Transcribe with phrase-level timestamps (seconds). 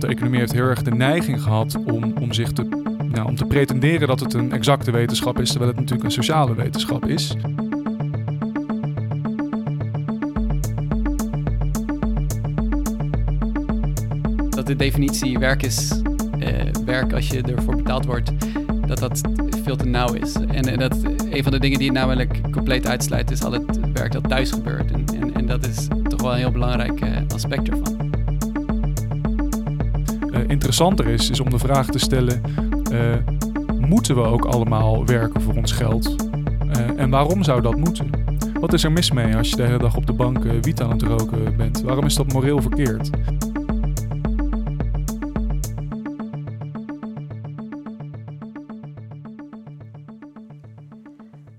[0.00, 2.64] De economie heeft heel erg de neiging gehad om, om zich te,
[3.12, 6.54] nou, om te pretenderen dat het een exacte wetenschap is, terwijl het natuurlijk een sociale
[6.54, 7.34] wetenschap is.
[14.48, 16.02] Dat de definitie werk is
[16.38, 18.30] eh, werk als je ervoor betaald wordt,
[18.86, 19.20] dat dat
[19.62, 20.34] veel te nauw is.
[20.34, 20.96] En, dat
[21.30, 24.50] een van de dingen die het namelijk compleet uitsluit, is al het werk dat thuis
[24.50, 24.90] gebeurt.
[24.90, 27.97] En, en, en dat is toch wel een heel belangrijk eh, aspect ervan.
[30.58, 32.42] Interessanter is, is om de vraag te stellen:
[32.92, 33.14] uh,
[33.88, 36.16] moeten we ook allemaal werken voor ons geld?
[36.66, 38.10] Uh, en waarom zou dat moeten?
[38.60, 40.90] Wat is er mis mee als je de hele dag op de bank wiet aan
[40.90, 41.80] het roken bent?
[41.80, 43.10] Waarom is dat moreel verkeerd?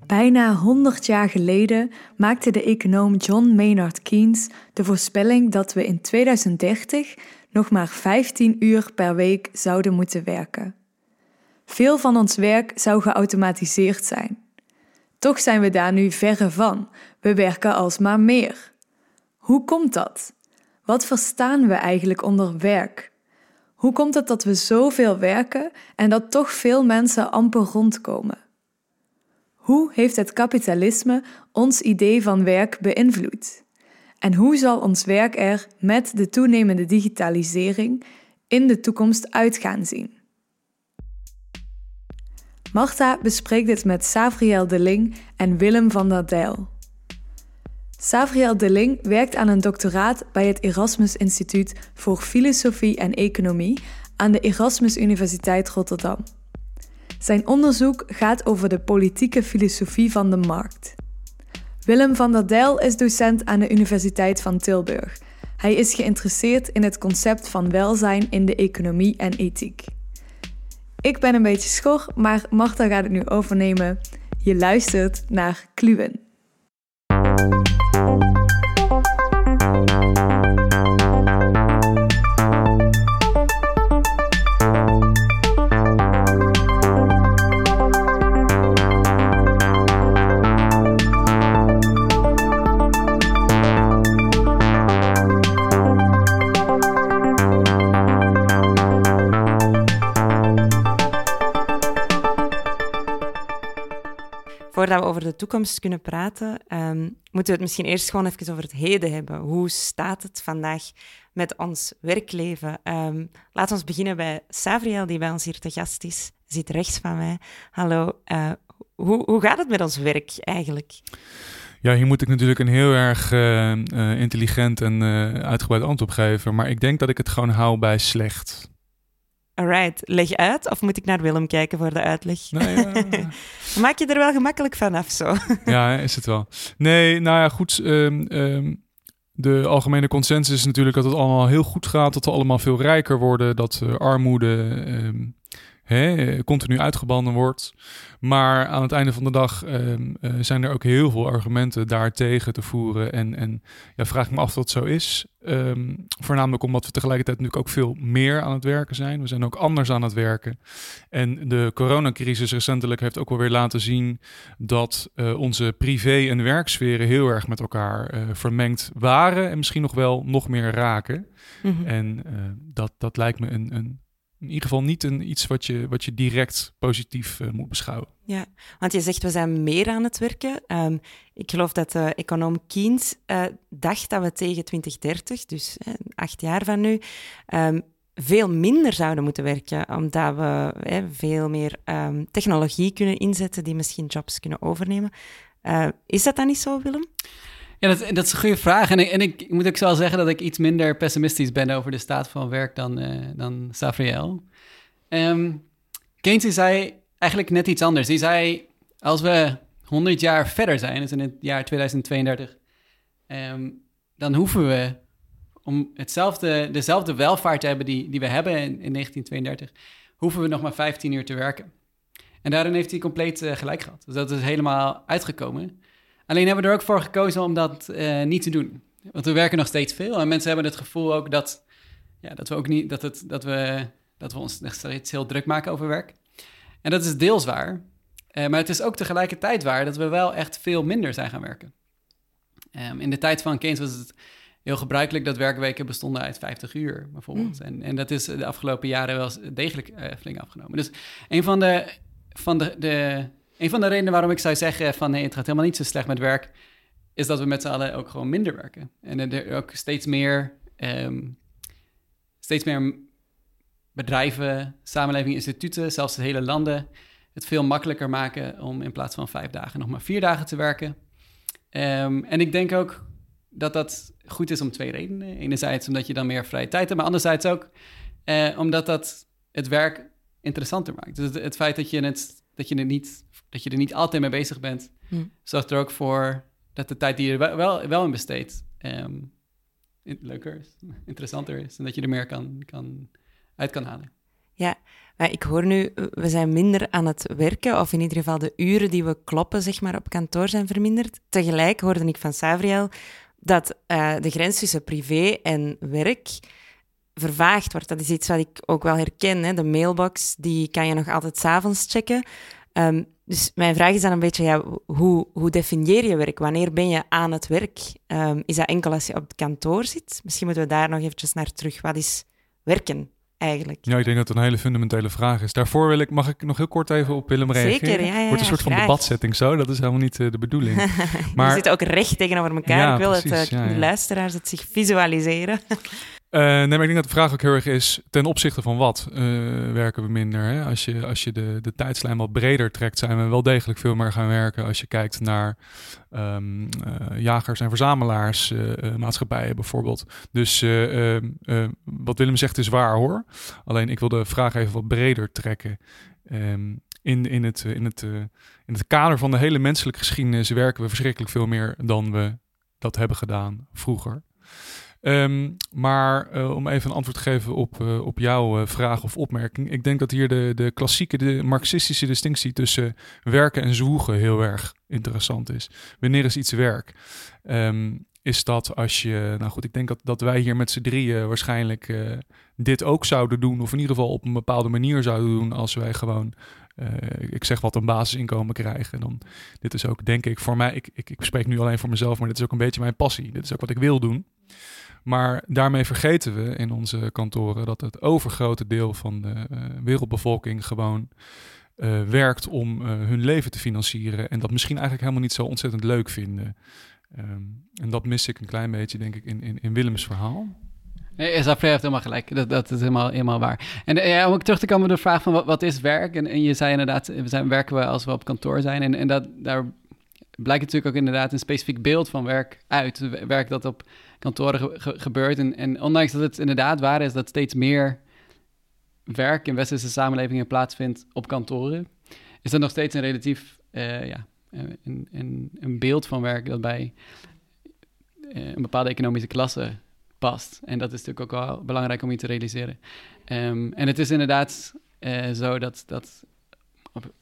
[0.06, 6.02] Bijna 100 jaar geleden maakte de econoom John Maynard Keynes de voorspelling dat we in
[6.02, 7.16] 2030
[7.50, 10.76] nog maar 15 uur per week zouden moeten werken.
[11.66, 14.44] Veel van ons werk zou geautomatiseerd zijn.
[15.20, 16.90] Toch zijn we daar nu verre van.
[17.20, 18.74] We werken alsmaar meer.
[19.38, 20.34] Hoe komt dat?
[20.86, 23.12] Wat verstaan we eigenlijk onder werk?
[23.76, 28.38] Hoe komt het dat we zoveel werken en dat toch veel mensen amper rondkomen?
[29.56, 33.64] Hoe heeft het kapitalisme ons idee van werk beïnvloed?
[34.20, 38.04] En hoe zal ons werk er met de toenemende digitalisering
[38.48, 40.18] in de toekomst uit gaan zien?
[42.74, 46.68] Marta bespreekt dit met Savriel Deling en Willem van der Dijl.
[47.98, 53.80] Savriel Deling werkt aan een doctoraat bij het Erasmus Instituut voor Filosofie en Economie
[54.16, 56.18] aan de Erasmus Universiteit Rotterdam.
[57.20, 60.96] Zijn onderzoek gaat over de politieke filosofie van de markt.
[61.90, 65.18] Willem van der Dijl is docent aan de Universiteit van Tilburg.
[65.58, 69.84] Hij is geïnteresseerd in het concept van welzijn in de economie en ethiek.
[71.02, 74.00] Ik ben een beetje schor, maar Marta gaat het nu overnemen.
[74.44, 76.20] Je luistert naar Kluwen.
[105.20, 107.00] Over de toekomst kunnen praten, um,
[107.32, 109.40] moeten we het misschien eerst gewoon even over het heden hebben.
[109.40, 110.84] Hoe staat het vandaag
[111.34, 112.80] met ons werkleven?
[112.84, 116.32] Um, laten we beginnen bij Savriel, die bij ons hier te gast is.
[116.46, 117.38] Zit rechts van mij.
[117.72, 118.12] Hallo.
[118.32, 118.52] Uh,
[118.96, 121.00] hoe, hoe gaat het met ons werk eigenlijk?
[121.82, 125.04] Ja, hier moet ik natuurlijk een heel erg uh, uh, intelligent en
[125.44, 126.56] uitgebreid antwoord geven.
[126.56, 128.70] Maar ik denk dat ik het gewoon hou bij slecht.
[129.60, 132.40] Alright, leg uit of moet ik naar Willem kijken voor de uitleg?
[132.52, 133.30] Nee, ja.
[133.82, 135.36] Maak je er wel gemakkelijk vanaf zo?
[135.66, 136.48] ja, is het wel.
[136.78, 137.80] Nee, nou ja, goed.
[137.84, 138.84] Um, um,
[139.32, 142.82] de algemene consensus is natuurlijk dat het allemaal heel goed gaat, dat we allemaal veel
[142.82, 145.36] rijker worden, dat uh, armoede um,
[145.90, 147.74] hè, continu uitgebannen wordt.
[148.20, 151.88] Maar aan het einde van de dag um, uh, zijn er ook heel veel argumenten
[151.88, 153.12] daartegen te voeren.
[153.12, 153.64] En, en
[153.96, 155.26] ja, vraag ik me af of dat zo is.
[155.42, 159.22] Um, voornamelijk omdat we tegelijkertijd natuurlijk ook veel meer aan het werken zijn.
[159.22, 160.60] We zijn ook anders aan het werken.
[161.10, 164.20] En de coronacrisis recentelijk heeft ook wel weer laten zien
[164.58, 169.50] dat uh, onze privé- en werksferen heel erg met elkaar uh, vermengd waren.
[169.50, 171.28] En misschien nog wel nog meer raken.
[171.64, 171.86] Mm -hmm.
[171.86, 172.24] En
[172.74, 174.00] dat, dat lijkt me een, een
[174.40, 178.08] in ieder geval niet een, iets wat je, wat je direct positief uh, moet beschouwen.
[178.24, 178.46] Ja,
[178.80, 180.62] want je zegt we zijn meer aan het werken.
[180.68, 181.00] Um,
[181.34, 185.78] ik geloof dat de econoom Keynes uh, dacht dat we tegen 2030, dus
[186.16, 187.02] acht jaar van nu,
[187.54, 187.82] um,
[188.14, 190.74] veel minder zouden moeten werken, omdat we
[191.12, 195.12] veel meer um, technologie kunnen inzetten die misschien jobs kunnen overnemen.
[196.06, 197.06] is dat dan niet zo, Willem?
[197.80, 198.92] Ja, dat, is een goede vraag.
[198.92, 201.92] En ik, en ik, moet ook wel zeggen dat ik iets minder pessimistisch ben over
[201.92, 204.44] de staat van werk dan, uh, dan Savriel.
[205.10, 205.68] Um,
[206.22, 208.08] Keynes zei eigenlijk net iets anders.
[208.08, 208.68] Die zei,
[209.00, 212.58] als we 100 jaar verder zijn, dus in het jaar 2032,
[213.28, 213.82] um,
[214.16, 214.96] dan hoeven we
[215.64, 219.72] om hetzelfde, dezelfde welvaart te hebben die, die we hebben in, in 1932,
[220.16, 221.72] hoeven we nog maar 15 uur te werken.
[222.42, 224.04] En daarin heeft hij compleet uh, gelijk gehad.
[224.06, 225.79] Dus dat is helemaal uitgekomen.
[226.30, 228.84] Alleen hebben we er ook voor gekozen om dat uh, niet te doen.
[229.12, 231.66] Want we werken nog steeds veel en mensen hebben het gevoel ook dat,
[232.22, 233.88] ja, dat we ook niet, dat, het, dat, we,
[234.18, 236.14] dat we ons nog steeds heel druk maken over werk.
[236.82, 237.82] En dat is deels waar.
[238.32, 241.42] Uh, maar het is ook tegelijkertijd waar dat we wel echt veel minder zijn gaan
[241.42, 241.74] werken.
[242.72, 244.14] Um, in de tijd van Keynes was het
[244.64, 247.60] heel gebruikelijk dat werkweken bestonden uit 50 uur, bijvoorbeeld.
[247.60, 247.66] Mm.
[247.66, 250.78] En, en dat is de afgelopen jaren wel degelijk eh, flink afgenomen.
[250.78, 250.92] Dus
[251.28, 251.94] een van de,
[252.30, 253.28] van de, de,
[253.60, 255.84] een van de redenen waarom ik zou zeggen van nee, het gaat helemaal niet zo
[255.84, 256.52] slecht met werk,
[257.14, 258.92] is dat we met z'n allen ook gewoon minder werken.
[259.02, 261.28] En er ook steeds meer, ehm,
[262.40, 262.96] steeds meer
[263.92, 266.88] bedrijven, samenlevingen, instituten, zelfs de hele landen,
[267.34, 270.56] het veel makkelijker maken om in plaats van vijf dagen nog maar vier dagen te
[270.56, 270.96] werken.
[271.70, 273.06] Ehm, en ik denk ook
[273.50, 275.38] dat dat goed is om twee redenen.
[275.38, 277.70] Enerzijds omdat je dan meer vrije tijd hebt, maar anderzijds ook
[278.24, 280.10] eh, omdat dat het werk
[280.42, 281.16] interessanter maakt.
[281.16, 283.94] Dus het, het feit dat je, het, dat, je het niet, dat je er niet
[283.94, 285.24] altijd mee bezig bent, Hm.
[285.44, 289.14] zorgt er ook voor dat de tijd die je er wel, wel, in besteedt ehm,
[290.04, 290.76] in- leuker is,
[291.06, 293.10] interessanter is en dat je er meer kan, kan,
[293.56, 294.12] uit kan halen.
[295.18, 298.54] Maar ik hoor nu, we zijn minder aan het werken, of in ieder geval de
[298.56, 301.20] uren die we kloppen zeg maar, op kantoor zijn verminderd.
[301.30, 302.90] Tegelijk hoorde ik van Savriel
[303.40, 306.30] dat eh, de grens tussen privé en werk
[307.20, 307.88] vervaagd wordt.
[307.88, 309.44] Dat is iets wat ik ook wel herken.
[309.44, 309.54] Hè.
[309.54, 312.24] De mailbox, die kan je nog altijd s'avonds checken.
[312.74, 316.40] Ehm, dus mijn vraag is dan een beetje, ja, hoe, hoe definieer je werk?
[316.40, 317.80] Wanneer ben je aan het werk?
[318.08, 320.20] Ehm, is dat enkel als je op het kantoor zit?
[320.24, 321.82] Misschien moeten we daar nog eventjes naar terug.
[321.82, 322.24] Wat is
[322.64, 323.80] werken eigenlijk?
[323.82, 325.54] Ja, ik denk dat het een hele fundamentele vraag is.
[325.54, 327.90] Daarvoor wil ik, mag ik nog heel kort even op Willem reageren?
[327.90, 330.38] Zeker, ja, ja, Wordt een soort van debatsetting zo, dat is helemaal niet eh, de
[330.38, 330.78] bedoeling.
[331.36, 331.48] Maar...
[331.48, 332.78] We zitten ook recht tegenover elkaar.
[332.78, 335.60] Ja, ik wil dat precies, eh, ja, de luisteraars het zich visualiseren.
[336.30, 338.78] Eh, nee, maar ik denk dat de vraag ook heel erg is, ten opzichte van
[338.78, 339.20] wat eh,
[339.72, 340.42] werken we minder?
[340.42, 340.64] Hè?
[340.64, 343.96] Als je, als je de, de tijdslijn wat breder trekt, zijn we wel degelijk veel
[343.96, 344.66] meer gaan werken.
[344.66, 345.58] Als je kijkt naar
[346.10, 350.06] ehm, eh, jagers- en verzamelaars, eh, eh, maatschappijen bijvoorbeeld.
[350.32, 353.26] Dus eh, ehm, eh, wat Willem zegt is waar hoor.
[353.66, 355.78] Alleen ik wil de vraag even wat breder trekken.
[356.26, 358.02] Ehm, in, in, het, in, het,
[358.66, 362.38] in het kader van de hele menselijke geschiedenis werken we verschrikkelijk veel meer dan we
[362.78, 364.24] dat hebben gedaan vroeger.
[365.02, 369.04] Ehm, maar eh, om even een antwoord te geven op, eh, op jouw eh, vraag
[369.04, 369.72] of opmerking.
[369.72, 374.42] Ik denk dat hier de, de klassieke, de marxistische distinctie tussen werken en zwoegen heel
[374.42, 375.70] erg interessant is.
[376.00, 376.96] Wanneer is iets werk?
[377.44, 380.82] Ehm, is dat als je, nou goed, ik denk dat, dat wij hier met z'n
[380.82, 381.94] drieën waarschijnlijk
[382.56, 385.74] dit ook zouden doen, of in ieder geval op een bepaalde manier zouden doen, als
[385.74, 386.34] wij gewoon,
[387.30, 389.00] ik zeg wat, een basisinkomen krijgen.
[389.00, 389.22] Dan,
[389.60, 392.20] dit is ook, denk ik, voor mij, ik, ik, ik spreek nu alleen voor mezelf,
[392.20, 393.32] maar dit is ook een beetje mijn passie.
[393.32, 394.26] Dit is ook wat ik wil doen.
[395.04, 400.66] Maar daarmee vergeten we in onze kantoren dat het overgrote deel van de eh, wereldbevolking
[400.66, 401.10] gewoon
[401.76, 404.30] eh, werkt om eh, hun leven te financieren.
[404.30, 406.56] En dat misschien eigenlijk helemaal niet zo ontzettend leuk vinden.
[407.16, 407.42] Ehm,
[407.82, 410.48] en dat mis ik een klein beetje, denk ik, in, in, in Willems verhaal.
[411.16, 412.36] Nee, Zafre heeft helemaal gelijk.
[412.36, 413.82] Dat, dat is helemaal, helemaal waar.
[413.86, 416.16] En ja, om ook terug te komen op de vraag van wat, wat is werk?
[416.16, 418.82] En, en je zei inderdaad, we zijn, werken we als we op kantoor zijn.
[418.82, 419.66] En, en dat, daar
[420.44, 423.26] blijkt natuurlijk ook inderdaad een specifiek beeld van werk uit.
[423.28, 423.84] Werk dat op
[424.20, 425.38] kantoren ge- ge- gebeurt.
[425.38, 428.00] En, en ondanks dat het inderdaad waar is dat steeds meer
[429.04, 431.88] werk in westerse samenlevingen plaatsvindt op kantoren,
[432.42, 436.62] is dat nog steeds een relatief, eh, ja, een, een, een beeld van werk dat
[436.62, 436.94] bij
[438.32, 439.78] eh, een bepaalde economische klasse
[440.18, 440.62] past.
[440.66, 442.80] En dat is natuurlijk ook wel belangrijk om je te realiseren.
[443.26, 446.24] Ehm, en het is inderdaad eh, zo dat, dat
[446.92, 447.14] op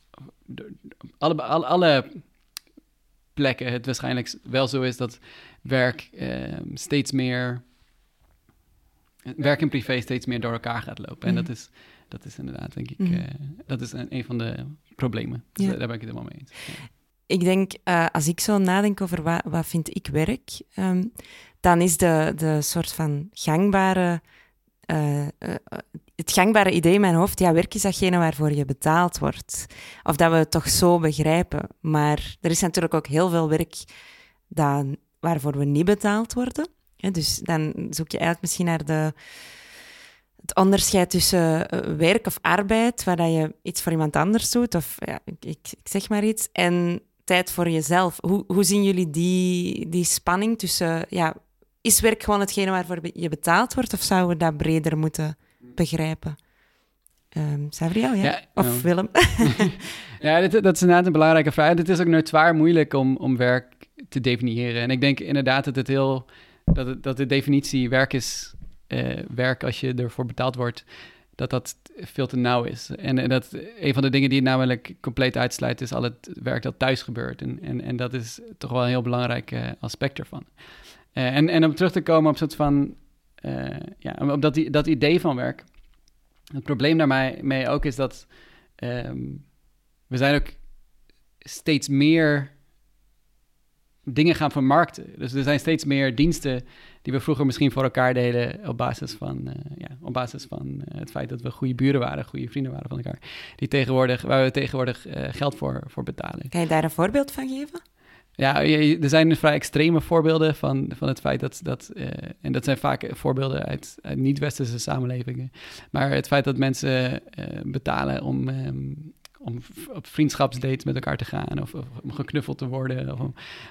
[1.17, 2.05] alle, alle, alle
[3.33, 5.19] plekken het waarschijnlijk wel zo is dat
[5.67, 7.61] werk ehm, steeds meer...
[9.37, 11.27] Werk en privé steeds meer door elkaar gaat lopen.
[11.27, 11.43] En Mhm.
[11.43, 11.69] dat is,
[12.07, 13.13] dat is inderdaad, denk ik, Mhm.
[13.13, 13.23] eh,
[13.65, 15.43] dat is een, een van de problemen.
[15.53, 15.71] Dus Ja.
[15.75, 16.51] daar ben ik het helemaal mee eens.
[16.67, 16.73] Ja.
[17.25, 21.03] Ik denk, eh, als ik zo nadenk over wat, wat vind ik werk, ehm,
[21.59, 24.21] dan is de, de soort van gangbare,
[24.85, 25.27] eh,
[26.15, 29.65] het gangbare idee in mijn hoofd, ja, werk is datgene waarvoor je betaald wordt.
[30.03, 31.67] Of dat we het toch zo begrijpen.
[31.79, 33.75] Maar er is natuurlijk ook heel veel werk
[34.47, 34.85] dat,
[35.19, 36.67] waarvoor we niet betaald worden.
[36.97, 39.13] Dus dan zoek je eigenlijk misschien naar de,
[40.41, 44.75] het onderscheid tussen eh, werk of arbeid, waar dat je iets voor iemand anders doet,
[44.75, 48.17] of ja, ik, zeg maar iets, en tijd voor jezelf.
[48.19, 51.35] Hoe, hoe zien jullie die, die spanning tussen, ja,
[51.81, 56.35] is werk gewoon hetgene waarvoor je betaald wordt, of zouden we dat breder moeten begrijpen?
[57.29, 58.23] Ehm Savriel, ja?
[58.23, 58.81] Ja, of.
[58.81, 59.09] Willem?
[60.19, 61.77] Ja, dit, dat is inderdaad een belangrijke vraag.
[61.77, 63.76] Het is ook nooit zwaar moeilijk om, om werk
[64.09, 64.81] te definiëren.
[64.81, 66.25] En ik denk inderdaad dat het heel
[66.73, 68.53] dat, het, dat de definitie werk is
[68.87, 70.85] eh, werk als je ervoor betaald wordt,
[71.35, 72.89] dat dat veel te nauw is.
[72.89, 76.29] En, en dat een van de dingen die het namelijk compleet uitsluit, is al het
[76.41, 77.41] werk dat thuis gebeurt.
[77.41, 80.43] En, en, en dat is toch wel een heel belangrijk eh, aspect ervan.
[81.11, 82.95] Eh, en, en om terug te komen op soort van
[83.99, 85.63] ja, op dat, dat idee van werk.
[86.53, 88.27] Het probleem daarmee mee ook is dat
[88.75, 89.19] ehm,
[90.07, 90.47] we zijn ook
[91.39, 92.56] steeds meer
[94.09, 95.05] dingen gaan vermarkten.
[95.17, 96.63] Dus er zijn steeds meer diensten
[97.01, 100.81] die we vroeger misschien voor elkaar deden op basis van, eh, ja, op basis van
[100.85, 103.19] eh, het feit dat we goede buren waren, goede vrienden waren van elkaar.
[103.55, 106.49] Die tegenwoordig, waar we tegenwoordig uh, geld voor, voor betalen.
[106.49, 107.81] Kan je daar een voorbeeld van geven?
[108.31, 111.91] Ja, er zijn vrij extreme voorbeelden van, van het feit dat, dat
[112.41, 115.51] en dat zijn vaak voorbeelden uit, uit niet-westerse samenlevingen,
[115.91, 117.21] maar het feit dat mensen
[117.63, 118.91] betalen om, ehm,
[119.47, 119.59] om
[119.93, 121.73] op vriendschapsdates met elkaar te gaan of,
[122.03, 123.11] om geknuffeld te worden.
[123.11, 123.19] Of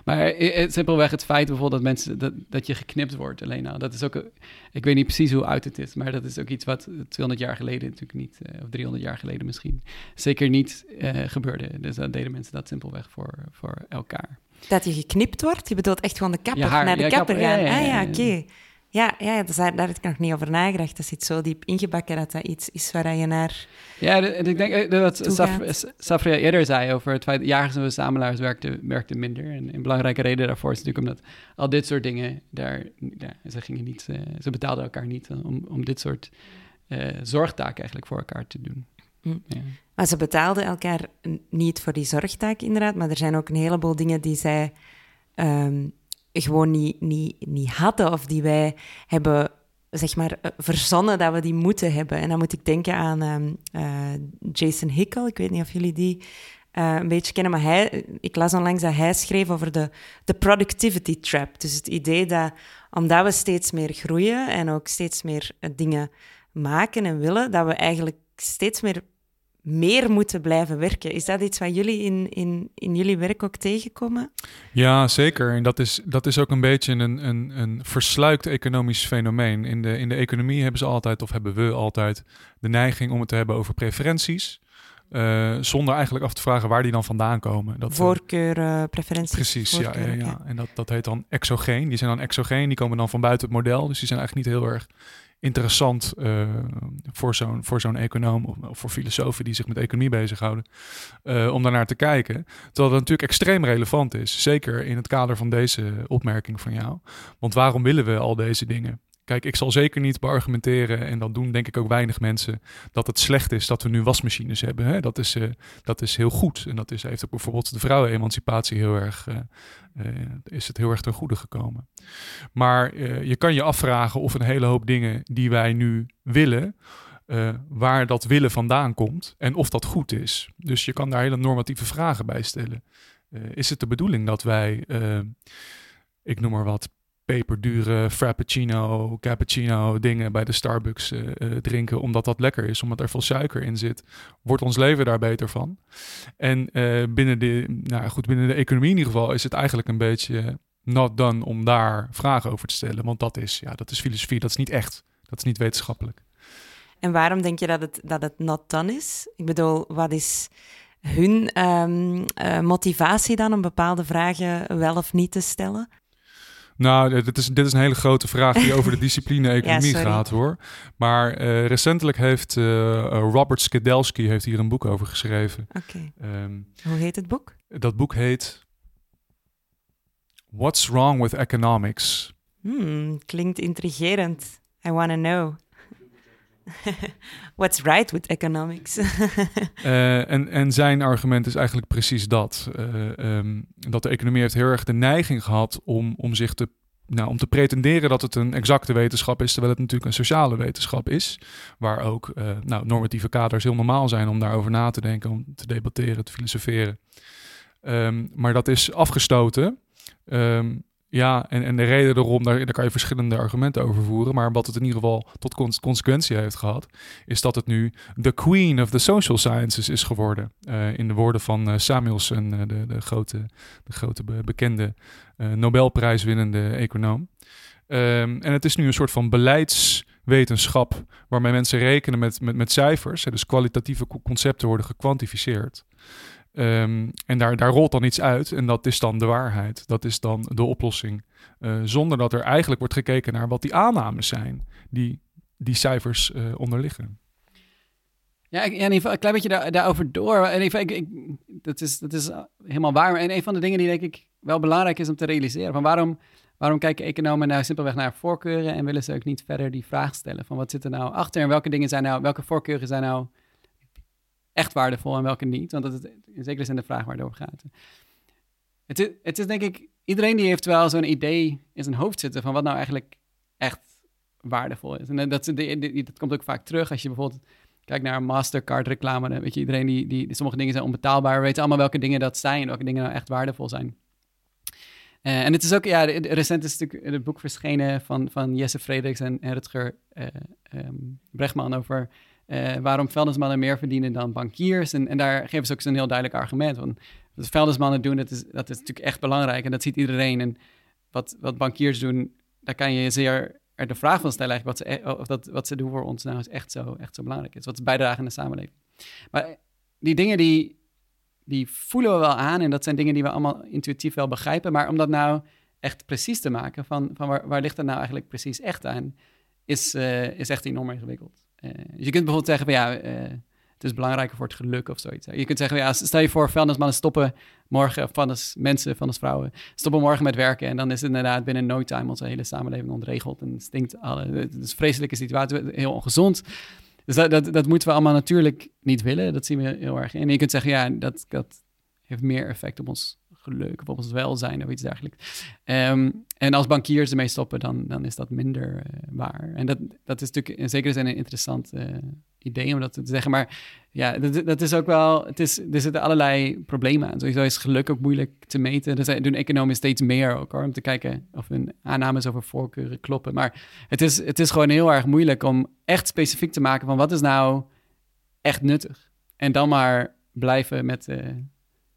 [0.04, 3.78] maar het, simpelweg het feit bijvoorbeeld dat mensen dat, dat je geknipt wordt alleen al.
[3.78, 4.25] Dat is ook,
[4.73, 7.38] ik weet niet precies hoe oud het is, maar dat is ook iets wat 200
[7.40, 9.83] jaar geleden natuurlijk niet, uh, of 300 jaar geleden misschien,
[10.14, 11.80] zeker niet uh, gebeurde.
[11.80, 14.38] Dus dan deden mensen dat simpelweg voor, voor elkaar.
[14.68, 15.68] Dat je geknipt wordt?
[15.68, 17.61] Je bedoelt echt gewoon de kapper, naar de kapper gaan?
[17.61, 18.45] Ja, ah ja, oké.
[18.97, 20.97] Ja, ja daar, daar heb ik nog niet over nagedacht.
[20.97, 23.67] Dat zit zo diep ingebakken dat dat iets is waar je naar.
[23.99, 25.59] Ja, ik denk eh, dat Saf,
[25.99, 29.50] Safria eerder zei over het feit dat jagers en verzamelaars werkten, werkten minder.
[29.50, 31.26] En een belangrijke reden daarvoor is natuurlijk omdat
[31.57, 32.85] al dit soort dingen, daar,
[33.49, 36.31] ze, gingen niet, uh, ze betaalden elkaar niet om, om dit soort
[36.88, 38.87] uh, zorgtaken eigenlijk voor elkaar te doen.
[39.21, 39.38] Hm.
[39.47, 39.61] Ja.
[39.95, 41.00] Maar ze betaalden elkaar
[41.50, 42.95] niet voor die zorgtaak, inderdaad.
[42.95, 44.73] Maar er zijn ook een heleboel dingen die zij.
[45.35, 45.93] Um,
[46.43, 48.76] gewoon niet, niet, niet hadden of die wij
[49.07, 49.50] hebben
[49.90, 52.19] zeg maar, eh, verzonnen dat we die moeten hebben.
[52.19, 54.21] En dan moet ik denken aan ehm, eh,
[54.52, 55.26] Jason Hickel.
[55.26, 56.25] Ik weet niet of jullie die
[56.73, 59.90] uh, een beetje kennen, maar hij, ik las onlangs dat hij schreef over de,
[60.25, 61.61] de productivity trap.
[61.61, 62.52] Dus het idee dat
[62.90, 66.11] omdat we steeds meer groeien en ook steeds meer dingen
[66.52, 69.02] maken en willen, dat we eigenlijk steeds meer
[69.67, 71.13] meer moeten blijven werken.
[71.13, 74.31] Is dat iets wat jullie in, in, in jullie werk ook tegenkomen?
[74.73, 75.55] Ja, zeker.
[75.55, 79.65] En dat is, dat is ook een beetje een, een, een versluikt economisch fenomeen.
[79.65, 82.25] In de, in de economie hebben ze altijd, of hebben we altijd,
[82.61, 84.61] de neiging om het te hebben over preferenties.
[85.11, 87.81] Uh, zonder eigenlijk af te vragen waar die dan vandaan komen.
[87.81, 89.35] Dat, eh, Voorkeuren, preferenties.
[89.35, 91.89] Precies, ja, ja, ja, En dat, dat heet dan exogeen.
[91.89, 93.87] Die zijn dan exogeen, die komen dan van buiten het model.
[93.87, 94.87] Dus die zijn eigenlijk niet heel erg
[95.40, 96.49] interessant uh,
[97.12, 100.64] voor zo'n voor zo'n econoom of, voor filosofen die zich met economie bezighouden,
[101.25, 102.45] uh, om daarnaar te kijken.
[102.45, 106.99] Terwijl dat natuurlijk extreem relevant is, zeker in het kader van deze opmerking van jou.
[107.38, 109.00] Want waarom willen we al deze dingen?
[109.26, 113.06] Kijk, ik zal zeker niet beargumenteren, en dat doen denk ik ook weinig mensen, dat
[113.06, 114.87] het slecht is dat we nu wasmachines hebben.
[114.87, 115.00] Hè?
[115.00, 115.50] Dat, is, uh,
[115.83, 116.64] dat is heel goed.
[116.68, 119.37] En dat is, heeft ook bijvoorbeeld de vrouwenemancipatie heel erg, uh,
[119.97, 120.12] uh,
[120.45, 121.88] is het heel erg ten goede gekomen.
[122.52, 126.76] Maar je kan je afvragen of een hele hoop dingen die wij nu willen,
[127.68, 130.49] waar dat willen vandaan komt en of dat goed is.
[130.56, 132.83] Dus je kan daar hele normatieve vragen bij stellen.
[133.54, 134.85] is het de bedoeling dat wij,
[136.23, 136.88] ik noem maar wat,
[137.26, 143.09] peperdure frappuccino, cappuccino dingen bij de Starbucks uh, drinken, omdat dat lekker is, omdat er
[143.09, 144.04] veel suiker in zit,
[144.42, 145.78] wordt ons leven daar beter van.
[146.37, 149.88] En uh, binnen, de, nou goed, binnen de economie in ieder geval is het eigenlijk
[149.88, 153.90] een beetje not done om daar vragen over te stellen, want dat is, ja, dat
[153.90, 156.25] is filosofie, dat is niet echt, dat is niet wetenschappelijk.
[156.99, 159.33] En waarom denk je dat het, dat het not done is?
[159.37, 160.49] Ik bedoel, wat is
[161.00, 165.88] hun uh, motivatie dan om bepaalde vragen wel of niet te stellen?
[166.76, 170.28] Nou, dit is, dit is een hele grote vraag die over de discipline economie gaat
[170.28, 170.56] hoor.
[170.97, 172.64] Maar uh, recentelijk heeft uh,
[173.09, 175.66] Robert Skedelski heeft hier een boek over geschreven.
[175.68, 176.12] Oké.
[176.18, 176.42] Okay.
[176.45, 177.56] Um, Hoe heet het boek?
[177.68, 178.66] Dat boek heet
[180.50, 182.35] What's Wrong with Economics?
[182.61, 184.61] Hmm, klinkt intrigerend.
[184.87, 185.54] I want to know.
[187.57, 188.99] What's right with economics?
[188.99, 192.71] uh, en, en zijn argument is eigenlijk precies dat.
[192.79, 196.69] Uh, um, dat de economie heeft heel erg de neiging gehad om, om zich te
[197.07, 200.57] nou, om te pretenderen dat het een exacte wetenschap is, terwijl het natuurlijk een sociale
[200.57, 201.41] wetenschap is,
[201.79, 205.45] waar ook uh, nou, normatieve kaders heel normaal zijn om daarover na te denken, om
[205.55, 206.99] te debatteren, te filosoferen.
[207.83, 209.79] Um, maar dat is afgestoten
[210.25, 214.35] um, ja, en, en de reden daarom, daar, kan je verschillende argumenten over voeren.
[214.35, 216.87] Maar wat het in ieder geval tot consequentie heeft gehad,
[217.25, 220.53] is dat het nu de queen of the social sciences is geworden.
[220.69, 223.47] Uh, in de woorden van uh, Samuelson, uh, de, de, grote,
[223.85, 224.95] de grote bekende
[225.37, 227.29] Nobelprijswinnende econoom.
[227.89, 232.73] Um, en het is nu een soort van beleidswetenschap waarmee mensen rekenen met, met, met
[232.73, 233.25] cijfers.
[233.25, 235.85] Dus kwalitatieve concepten worden gekwantificeerd.
[236.59, 239.87] Um, en daar, daar rolt dan iets uit en dat is dan de waarheid.
[239.87, 241.25] Dat is dan de oplossing.
[241.61, 245.21] Uh, zonder dat er eigenlijk wordt gekeken naar wat die aannames zijn die
[245.57, 247.19] die cijfers uh, onderliggen.
[248.49, 250.47] Ja, ik, ja, een klein beetje daar, daarover door.
[250.47, 251.07] En even, ik, ik,
[251.47, 252.31] dat, is, dat is
[252.65, 253.15] helemaal waar.
[253.15, 255.73] En een van de dingen die denk ik wel belangrijk is om te realiseren.
[255.73, 256.19] Van waarom,
[256.57, 260.15] waarom kijken economen nou simpelweg naar voorkeuren en willen ze ook niet verder die vraag
[260.15, 260.45] stellen?
[260.45, 263.27] Van wat zit er nou achter en welke dingen zijn nou, welke voorkeuren zijn nou
[264.57, 265.73] echt waardevol en welke niet.
[265.73, 267.63] Want dat is in zekere zin de vraag waar het over gaat.
[268.87, 272.21] het, is, het is denk ik, iedereen die heeft wel zo'n idee in zijn hoofd
[272.21, 273.17] zitten van wat nou eigenlijk
[273.57, 273.81] echt
[274.41, 275.09] waardevol is.
[275.09, 275.57] En dat, dat,
[276.05, 277.41] dat komt ook vaak terug als je bijvoorbeeld
[277.85, 279.41] kijkt naar Mastercard reclame.
[279.41, 281.37] Weet je, iedereen die, die, sommige dingen zijn onbetaalbaar.
[281.37, 283.97] We weten allemaal welke dingen dat zijn en welke dingen nou echt waardevol zijn.
[285.23, 288.79] Uh, en het is ook, ja, recent is natuurlijk het boek verschenen van, van Jesse
[288.79, 290.27] Frederiks en, Rutger uh,
[290.75, 292.09] um, Brechtman over
[292.47, 294.93] uh, waarom vuilnismannen meer verdienen dan bankiers.
[294.93, 296.97] En, en daar geven ze ook zo'n heel duidelijk argument van.
[297.35, 300.41] Wat vuilnismannen doen, dat is, dat is natuurlijk echt belangrijk en dat ziet iedereen.
[300.41, 300.57] En
[301.11, 304.88] wat, wat bankiers doen, daar kan je zeer er de vraag van stellen eigenlijk wat
[304.88, 307.23] ze, e-, of dat, wat ze doen voor ons nou is echt zo, echt zo
[307.23, 307.65] belangrijk is.
[307.65, 308.76] Wat ze bijdragen in de samenleving.
[309.31, 309.57] Maar
[309.99, 310.79] die dingen die,
[311.45, 314.73] die voelen we wel aan en dat zijn dingen die we allemaal intuïtief wel begrijpen.
[314.73, 315.41] Maar om dat nou
[315.81, 319.15] echt precies te maken, van, van waar, ligt dat nou eigenlijk precies echt aan,
[319.65, 321.45] is, uh, is echt enorm ingewikkeld.
[321.61, 323.31] Dus je kunt bijvoorbeeld zeggen van ja, uh,
[323.75, 325.27] het is belangrijker voor het geluk of zoiets.
[325.27, 327.35] Je kunt zeggen, ja, stel je voor, vuilnismannen stoppen
[327.69, 330.69] morgen, of vuilnis, mensen, vuilnisvrouwen, stoppen morgen met werken.
[330.69, 334.27] En dan is het inderdaad binnen no time onze hele samenleving ontregeld en stinkt alle.
[334.27, 336.43] Het is een vreselijke situatie, heel ongezond.
[337.05, 339.33] Dus dat, dat, dat moeten we allemaal natuurlijk niet willen.
[339.33, 340.15] Dat zien we heel erg.
[340.15, 341.65] En je kunt zeggen, ja, dat, dat
[342.03, 345.45] heeft meer effect op ons geluk of op ons welzijn of iets dergelijks.
[345.65, 349.53] Um, en als bankiers ermee stoppen, dan, dan is dat minder uh, waar.
[349.55, 351.83] En dat, dat is natuurlijk in zekere zin een interessant uh,
[352.38, 353.31] idee om dat te zeggen.
[353.31, 353.59] Maar
[353.91, 355.25] ja, dat, dat is ook wel.
[355.26, 357.21] Het is, er zitten allerlei problemen aan.
[357.21, 358.97] Sowieso is geluk ook moeilijk te meten.
[358.97, 363.00] Dus doen economen steeds meer ook hoor, om te kijken of hun aannames over voorkeuren
[363.00, 363.35] kloppen.
[363.35, 366.97] Maar het is, het is gewoon heel erg moeilijk om echt specifiek te maken van
[366.97, 367.62] wat is nou
[368.41, 369.11] echt nuttig.
[369.37, 371.19] En dan maar blijven met uh,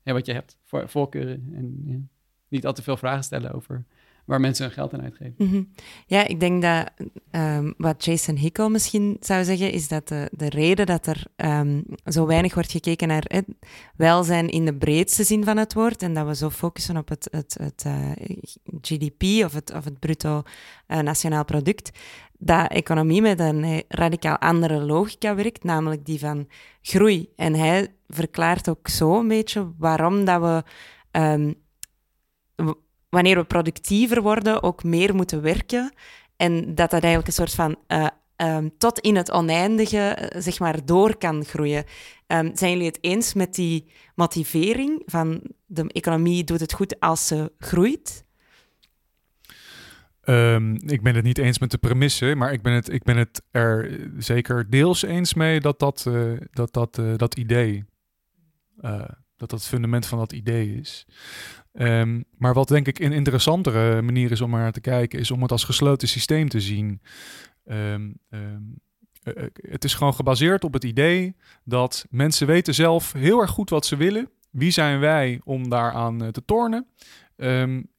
[0.04, 1.50] ja, wat je hebt, voor, voorkeuren.
[1.54, 2.10] En
[2.48, 3.86] niet al te veel vragen stellen over
[4.30, 5.36] waar mensen hun geld aan uitgeven.
[5.38, 5.64] Mhm.
[6.06, 6.92] Ja, ik denk dat
[7.32, 11.84] um, wat Jason Hickel misschien zou zeggen, is dat de, de reden dat er um,
[12.06, 13.44] zo weinig wordt gekeken naar
[13.96, 17.28] welzijn in de breedste zin van het woord en dat we zo focussen op het,
[17.32, 18.12] het, het uh,
[18.82, 20.42] GDP of het, of het bruto
[20.88, 21.92] uh, nationaal product,
[22.38, 26.48] dat economie met een radicaal andere logica werkt, namelijk die van
[26.82, 27.30] groei.
[27.36, 30.64] En hij verklaart ook zo een beetje waarom dat we
[31.20, 31.56] um,
[33.10, 35.94] wanneer we productiever worden, ook meer moeten werken.
[36.36, 40.60] En dat dat eigenlijk een soort van uh, um, tot in het oneindige, eh, zeg
[40.60, 41.84] maar, door kan groeien.
[42.28, 47.28] Um, zijn jullie het eens met die motivering van de economie doet het goed als
[47.28, 48.28] ze groeit?
[50.86, 53.42] Ik ben het niet eens met de premisse, maar ik ben het, ik ben het
[53.52, 56.10] er zeker deels eens mee dat dat,
[56.52, 57.86] dat, dat, dat idee,
[58.82, 59.00] uh,
[59.40, 61.06] dat dat het fundament van dat idee is.
[61.74, 65.42] Um, maar wat denk ik een interessantere manier is om naar te kijken, is om
[65.42, 67.02] het als gesloten systeem te zien.
[67.66, 68.82] Um, um,
[69.24, 73.70] uh, het is gewoon gebaseerd op het idee dat mensen weten zelf heel erg goed
[73.70, 74.30] wat ze willen.
[74.50, 76.88] Wie zijn wij om daaraan te tornen?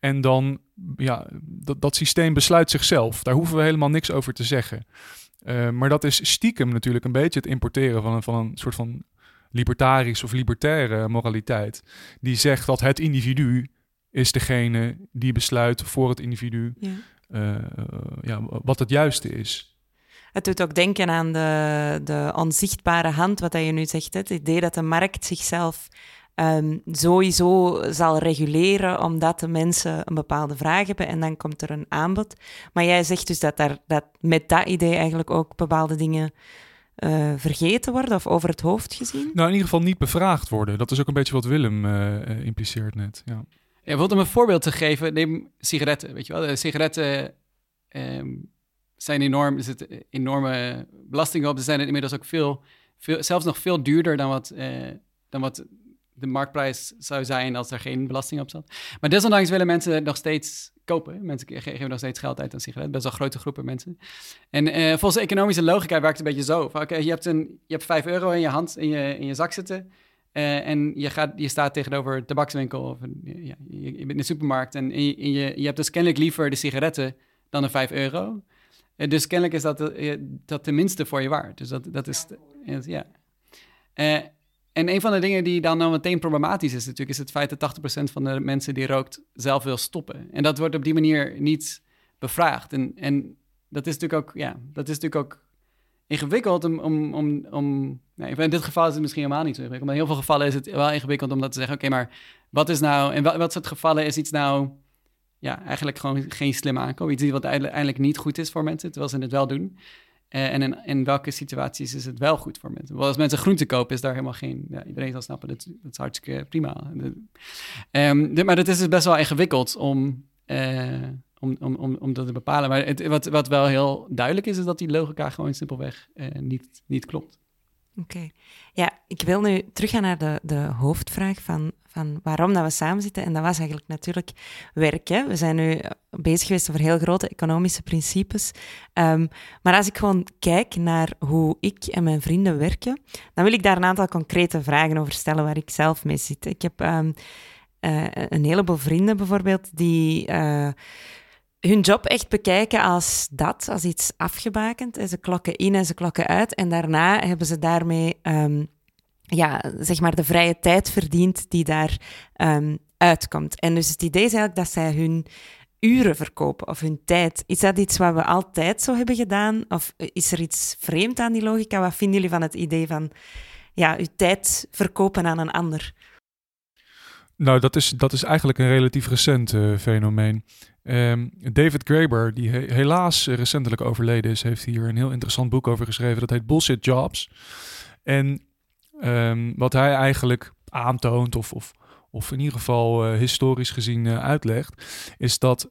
[0.00, 0.60] en dan,
[0.96, 3.22] ja, dat, dat systeem besluit zichzelf.
[3.22, 4.86] Daar hoeven we helemaal niks over te zeggen.
[5.72, 9.02] Maar dat is stiekem natuurlijk een beetje het importeren van een, van een soort van
[9.50, 11.82] libertarisch of libertaire moraliteit,
[12.20, 13.70] die zegt dat het individu
[14.10, 16.90] is degene die besluit voor het individu ja.
[17.32, 17.54] Uh,
[18.20, 19.76] ja, wat het juiste is.
[20.32, 24.14] Het doet ook denken aan de, de onzichtbare hand, wat je nu zegt.
[24.14, 25.88] Het idee dat de markt zichzelf
[26.34, 31.70] um, sowieso zal reguleren omdat de mensen een bepaalde vraag hebben en dan komt er
[31.70, 32.34] een aanbod.
[32.72, 36.32] Maar jij zegt dus dat, daar, dat met dat idee eigenlijk ook bepaalde dingen
[37.00, 39.30] uh, vergeten worden of over het hoofd gezien?
[39.34, 40.78] Nou, in ieder geval niet bevraagd worden.
[40.78, 43.22] Dat is ook een beetje wat Willem uh, impliceert net.
[43.24, 43.34] Ja.
[43.34, 46.42] Ja, bijvoorbeeld om een voorbeeld te geven, neem sigaretten, weet je wel.
[46.46, 47.34] De sigaretten
[47.88, 48.50] um,
[48.96, 51.58] zijn enorm, er zitten enorme belastingen op.
[51.58, 52.62] Ze zijn inmiddels ook veel,
[52.98, 54.90] veel, zelfs nog veel duurder dan wat, uh,
[55.28, 55.64] dan wat
[56.20, 58.72] de marktprijs zou zijn als er geen belasting op zat.
[59.00, 61.24] Maar desondanks willen mensen nog steeds kopen.
[61.24, 62.92] Mensen geven nog steeds geld uit aan sigaretten.
[62.92, 63.98] Best wel grote groepen mensen.
[64.50, 66.62] En uh, volgens de economische logica werkt het een beetje zo.
[66.62, 69.34] Oké, je, hebt een, je hebt 5 euro in je hand, in je, in je
[69.34, 69.92] zak zitten.
[70.32, 74.10] Uh, en je, gaat, je staat tegenover een tabakswinkel of een, ja, je, je, bent
[74.10, 74.74] in de supermarkt.
[74.74, 75.02] En, en
[75.32, 77.16] je, je, hebt dus kennelijk liever de sigaretten
[77.50, 78.42] dan de 5 euro.
[78.96, 81.58] Uh, dus kennelijk is dat, de, dat tenminste voor je waard.
[81.58, 82.26] Dus dat, dat is,
[82.84, 83.06] ja.
[84.72, 87.58] En een van de dingen die dan nou meteen problematisch is natuurlijk, is het feit
[87.58, 90.30] dat 80% van de mensen die rookt zelf wil stoppen.
[90.32, 91.82] En dat wordt op die manier niet
[92.18, 92.72] bevraagd.
[92.72, 93.36] En, en
[93.68, 95.42] dat is natuurlijk ook, ja, dat is natuurlijk ook
[96.06, 99.62] ingewikkeld om, om, om, om nee, in dit geval is het misschien helemaal niet zo
[99.62, 101.88] ingewikkeld, maar in heel veel gevallen is het wel ingewikkeld om dat te zeggen, oké,
[101.88, 102.10] maar
[102.50, 104.68] wat is nou, in wat soort gevallen is iets nou,
[105.38, 109.10] ja, eigenlijk gewoon geen slim aankoop, iets wat eigenlijk niet goed is voor mensen, terwijl
[109.10, 109.78] ze het wel doen.
[110.30, 112.96] Eh, en in, welke situaties is het wel goed voor mensen?
[112.96, 114.64] Wel, als mensen groente kopen, is daar helemaal geen...
[114.68, 116.92] Ja, iedereen zal snappen, dat, dat is hartstikke prima.
[117.90, 122.32] Um, maar dat is dus best wel ingewikkeld om, uh, om, om, om, dat te
[122.32, 122.68] bepalen.
[122.68, 126.82] Maar wat, wat wel heel duidelijk is, is dat die logica gewoon simpelweg uh, niet,
[126.86, 127.38] niet klopt.
[128.00, 128.28] Oké.
[128.72, 133.02] Ja, ik wil nu teruggaan naar de, de hoofdvraag van, van waarom dat we samen
[133.02, 133.24] zitten.
[133.24, 134.30] En dat was eigenlijk natuurlijk
[134.74, 135.28] werken.
[135.28, 138.50] We zijn nu bezig geweest over heel grote economische principes.
[138.94, 139.28] Um,
[139.62, 143.00] maar als ik gewoon kijk naar hoe ik en mijn vrienden werken,
[143.34, 146.46] dan wil ik daar een aantal concrete vragen over stellen waar ik zelf mee zit.
[146.46, 147.14] Ik heb um,
[147.80, 150.28] uh, een heleboel vrienden bijvoorbeeld die...
[150.28, 150.68] Uh,
[151.60, 154.98] hun job echt bekijken als dat, als iets afgebakend.
[155.08, 156.54] Ze klokken in en ze klokken uit.
[156.54, 158.68] En daarna hebben ze daarmee um,
[159.22, 161.96] ja, zeg maar de vrije tijd verdiend die daar
[162.36, 163.60] um, uitkomt.
[163.60, 165.26] En dus het idee is eigenlijk dat zij hun
[165.80, 167.44] uren verkopen of hun tijd.
[167.46, 169.64] Is dat iets wat we altijd zo hebben gedaan?
[169.68, 171.80] Of is er iets vreemd aan die logica?
[171.80, 173.10] Wat vinden jullie van het idee van
[173.74, 175.94] ja, uw tijd verkopen aan een ander?
[177.40, 180.44] Nou, dat is, dat is eigenlijk een relatief recent uh, fenomeen.
[180.82, 185.66] Um, David Graeber, die he helaas recentelijk overleden is, heeft hier een heel interessant boek
[185.66, 186.20] over geschreven.
[186.20, 187.30] Dat heet Bullshit Jobs.
[188.02, 188.42] En
[189.04, 191.72] um, wat hij eigenlijk aantoont, of, of,
[192.10, 194.84] of in ieder geval uh, historisch gezien uh, uitlegt,
[195.16, 195.70] is dat,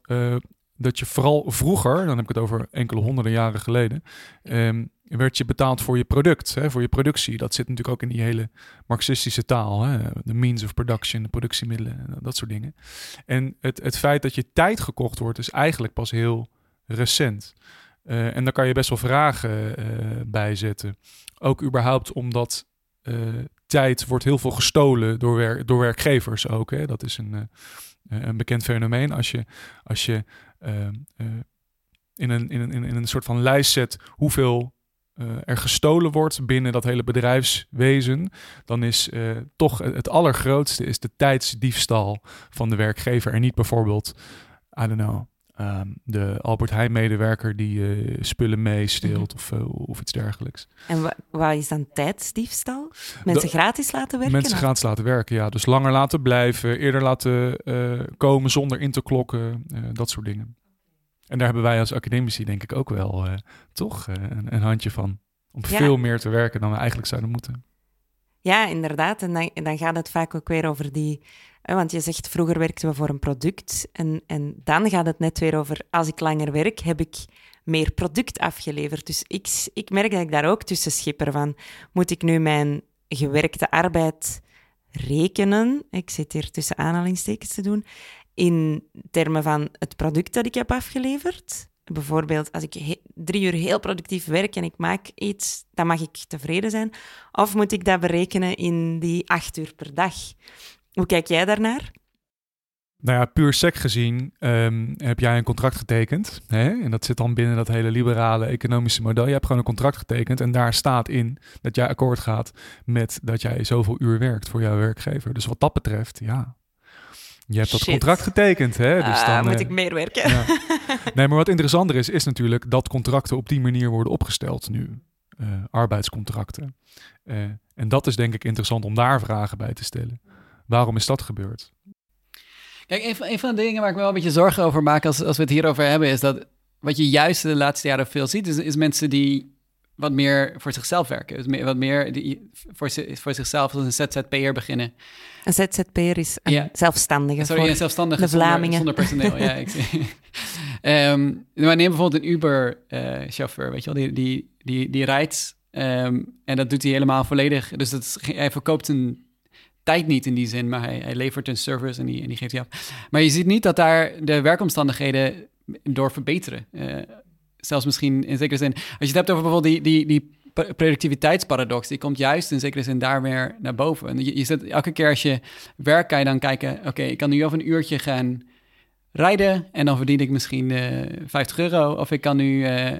[0.76, 4.02] dat je vooral vroeger, dan heb ik het over enkele honderden jaren geleden,
[4.42, 7.36] um, werd je betaald voor je product, hè, voor je productie.
[7.36, 8.50] Dat zit natuurlijk ook in die hele
[8.86, 9.80] marxistische taal.
[10.22, 12.74] De means of production, de productiemiddelen, dat soort dingen.
[13.26, 16.48] En het, het feit dat je tijd gekocht wordt, is eigenlijk pas heel
[16.86, 17.54] recent.
[18.04, 20.96] Uh, en daar kan je best wel vragen uh, bij zetten.
[21.38, 22.66] Ook überhaupt omdat
[23.02, 23.28] uh,
[23.66, 26.70] tijd wordt heel veel gestolen door, door werkgevers ook.
[26.70, 26.86] Hè.
[26.86, 27.50] Dat is een,
[28.08, 29.12] een bekend fenomeen.
[29.12, 29.44] Als je,
[29.82, 30.24] als je
[32.14, 34.74] in, een, in, een, in een soort van lijst zet hoeveel
[35.44, 38.30] er gestolen wordt binnen dat hele bedrijfswezen,
[38.64, 42.18] dan is uh, toch het allergrootste is de tijdsdiefstal
[42.50, 43.32] van de werkgever.
[43.32, 44.14] En niet bijvoorbeeld,
[44.82, 45.24] I don't know,
[45.60, 50.68] um, de Albert Heijn medewerker die uh, spullen meesteelt of, of iets dergelijks.
[50.88, 52.92] En wa waar is dan tijdsdiefstal?
[53.24, 54.36] Mensen gratis laten werken?
[54.36, 54.58] Mensen of?
[54.58, 55.48] gratis laten werken, ja.
[55.48, 57.56] Dus langer laten blijven, eerder laten
[58.16, 60.54] komen zonder in te klokken, dat soort dingen.
[61.30, 63.34] En daar hebben wij als academici denk ik ook wel uh,
[63.72, 65.18] toch uh, een, een, handje van.
[65.50, 65.76] Om ja.
[65.76, 67.64] veel meer te werken dan we eigenlijk zouden moeten.
[68.40, 69.22] Ja, inderdaad.
[69.22, 71.22] En dan, en dan gaat het vaak ook weer over die...
[71.64, 73.88] Uh, want je zegt, vroeger werkten we voor een product.
[73.92, 77.16] En, en dan gaat het net weer over, als ik langer werk, heb ik
[77.64, 79.06] meer product afgeleverd.
[79.06, 81.56] Dus ik, ik merk dat ik daar ook tussen schipper van.
[81.92, 84.40] Moet ik nu mijn gewerkte arbeid
[84.90, 85.82] rekenen?
[85.90, 87.84] Ik zit hier tussen aanhalingstekens te doen
[88.40, 91.68] in termen van het product dat ik heb afgeleverd.
[91.84, 96.24] Bijvoorbeeld, als ik drie uur heel productief werk en ik maak iets, dan mag ik
[96.28, 96.90] tevreden zijn.
[97.32, 100.14] Of moet ik dat berekenen in die acht uur per dag?
[100.92, 101.90] Hoe kijk jij daarnaar?
[103.02, 106.40] Nou ja, puur sec gezien um, heb jij een contract getekend.
[106.46, 106.82] Hè?
[106.82, 109.26] En dat zit dan binnen dat hele liberale economische model.
[109.26, 112.52] Je hebt gewoon een contract getekend en daar staat in dat jij akkoord gaat
[112.84, 115.32] met dat jij zoveel uur werkt voor jouw werkgever.
[115.32, 116.56] Dus wat dat betreft, ja,
[117.52, 118.96] je hebt dat contract getekend, hè?
[118.96, 120.30] Dus uh, dan moet uh, ik meer werken.
[120.30, 120.44] Ja.
[121.14, 125.02] Nee, maar wat interessanter is, is natuurlijk dat contracten op die manier worden opgesteld nu.
[125.40, 126.76] Uh, arbeidscontracten.
[127.24, 127.36] Uh,
[127.74, 130.20] en dat is denk ik interessant om daar vragen bij te stellen.
[130.66, 131.72] Waarom is dat gebeurd?
[132.86, 134.82] Kijk, een van, een van de dingen waar ik me wel een beetje zorgen over
[134.82, 136.46] maak als, als we het hierover hebben, is dat
[136.78, 139.58] wat je juist de laatste jaren veel ziet, is, is mensen die
[140.00, 141.50] wat meer voor zichzelf werken.
[141.50, 144.92] Meer, wat meer die, voor, voor zichzelf als een ZZP'er beginnen.
[145.44, 146.68] Een ZZP'er is een ja.
[146.72, 147.44] zelfstandige.
[147.44, 148.76] Sorry, een zelfstandige de Vlamingen.
[148.76, 149.36] Zonder, personeel.
[149.36, 150.06] ja, ik zie.
[150.82, 155.56] um, maar neem bijvoorbeeld een Uber-chauffeur, uh, weet je wel, die, die, die, die rijdt
[155.70, 157.68] um, en dat doet hij helemaal volledig.
[157.68, 159.24] Dus dat is, hij verkoopt een
[159.82, 162.36] tijd niet in die zin, maar hij, hij levert een service en die, en die
[162.36, 162.92] geeft hij af.
[163.10, 165.48] Maar je ziet niet dat daar de werkomstandigheden
[165.82, 166.66] door verbeteren.
[166.72, 166.96] Uh,
[167.60, 168.72] zelfs misschien in zekere zin.
[168.72, 172.82] Als je het hebt over bijvoorbeeld die, die, die productiviteitsparadox, die komt juist in zekere
[172.82, 174.24] zin daar weer naar boven.
[174.24, 175.40] Je, je zit, elke keer als je
[175.76, 178.42] werkt, kan je dan kijken, oké, ik kan nu over een uurtje gaan
[179.12, 181.92] rijden en dan verdien ik misschien uh, eh, 50 euro.
[181.92, 182.92] Of ik kan nu uh,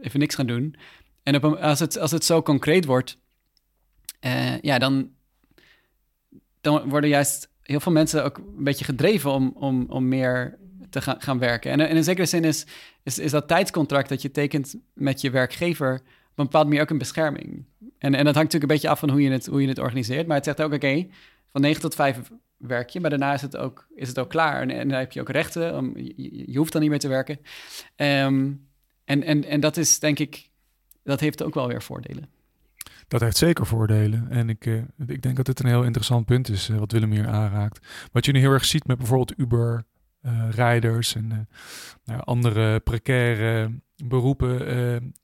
[0.00, 0.76] even niks gaan doen.
[1.22, 3.18] En als, het, als het zo concreet wordt,
[4.20, 5.10] uh, ja, dan,
[6.60, 10.58] dan worden juist heel veel mensen ook een beetje gedreven om, om, om meer
[10.90, 11.70] te gaan, gaan werken.
[11.70, 12.66] En, en in zekere zin is,
[13.02, 15.94] is, is dat tijdscontract dat je tekent met je werkgever
[16.30, 17.64] op een bepaalde manier ook een bescherming.
[17.98, 19.78] En, en dat hangt natuurlijk een beetje af van hoe je het, hoe je het
[19.78, 20.26] organiseert.
[20.26, 21.06] Maar het zegt ook, oké,
[21.52, 22.18] van 9 tot 5
[22.56, 24.68] werk je, maar daarna is het ook, is het ook klaar.
[24.68, 27.38] En, dan heb je ook rechten, om, je, hoeft dan niet meer te werken.
[27.96, 28.68] Um,
[29.04, 30.50] en, en, en dat is denk ik
[31.02, 32.28] dat heeft ook wel weer voordelen.
[33.08, 34.30] Dat heeft zeker voordelen.
[34.30, 37.10] En ik, uh, ik denk dat dit een heel interessant punt is, uh, wat Willem
[37.10, 37.86] hier aanraakt.
[38.12, 39.88] Wat je nu heel erg ziet met bijvoorbeeld Uber-rijders
[40.22, 41.48] uh, en
[42.04, 43.70] nou, andere precaire
[44.04, 45.14] beroepen.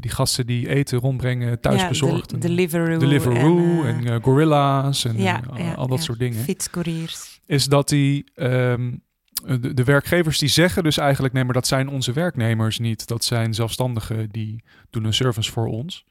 [0.00, 2.30] die gasten die eten rondbrengen, thuisbezorgd.
[2.30, 2.98] Ja, Deliveroo.
[2.98, 5.42] Deliveroo en, en Gorilla's en ja,
[5.76, 6.44] al dat soort dingen.
[6.44, 7.40] Fietscouriers.
[7.46, 8.24] Is dat die...
[8.34, 9.02] Um,
[9.44, 13.06] de, de, werkgevers die zeggen dus eigenlijk, nee, maar dat zijn onze werknemers niet.
[13.06, 16.04] Dat zijn zelfstandigen die doen een service voor ons.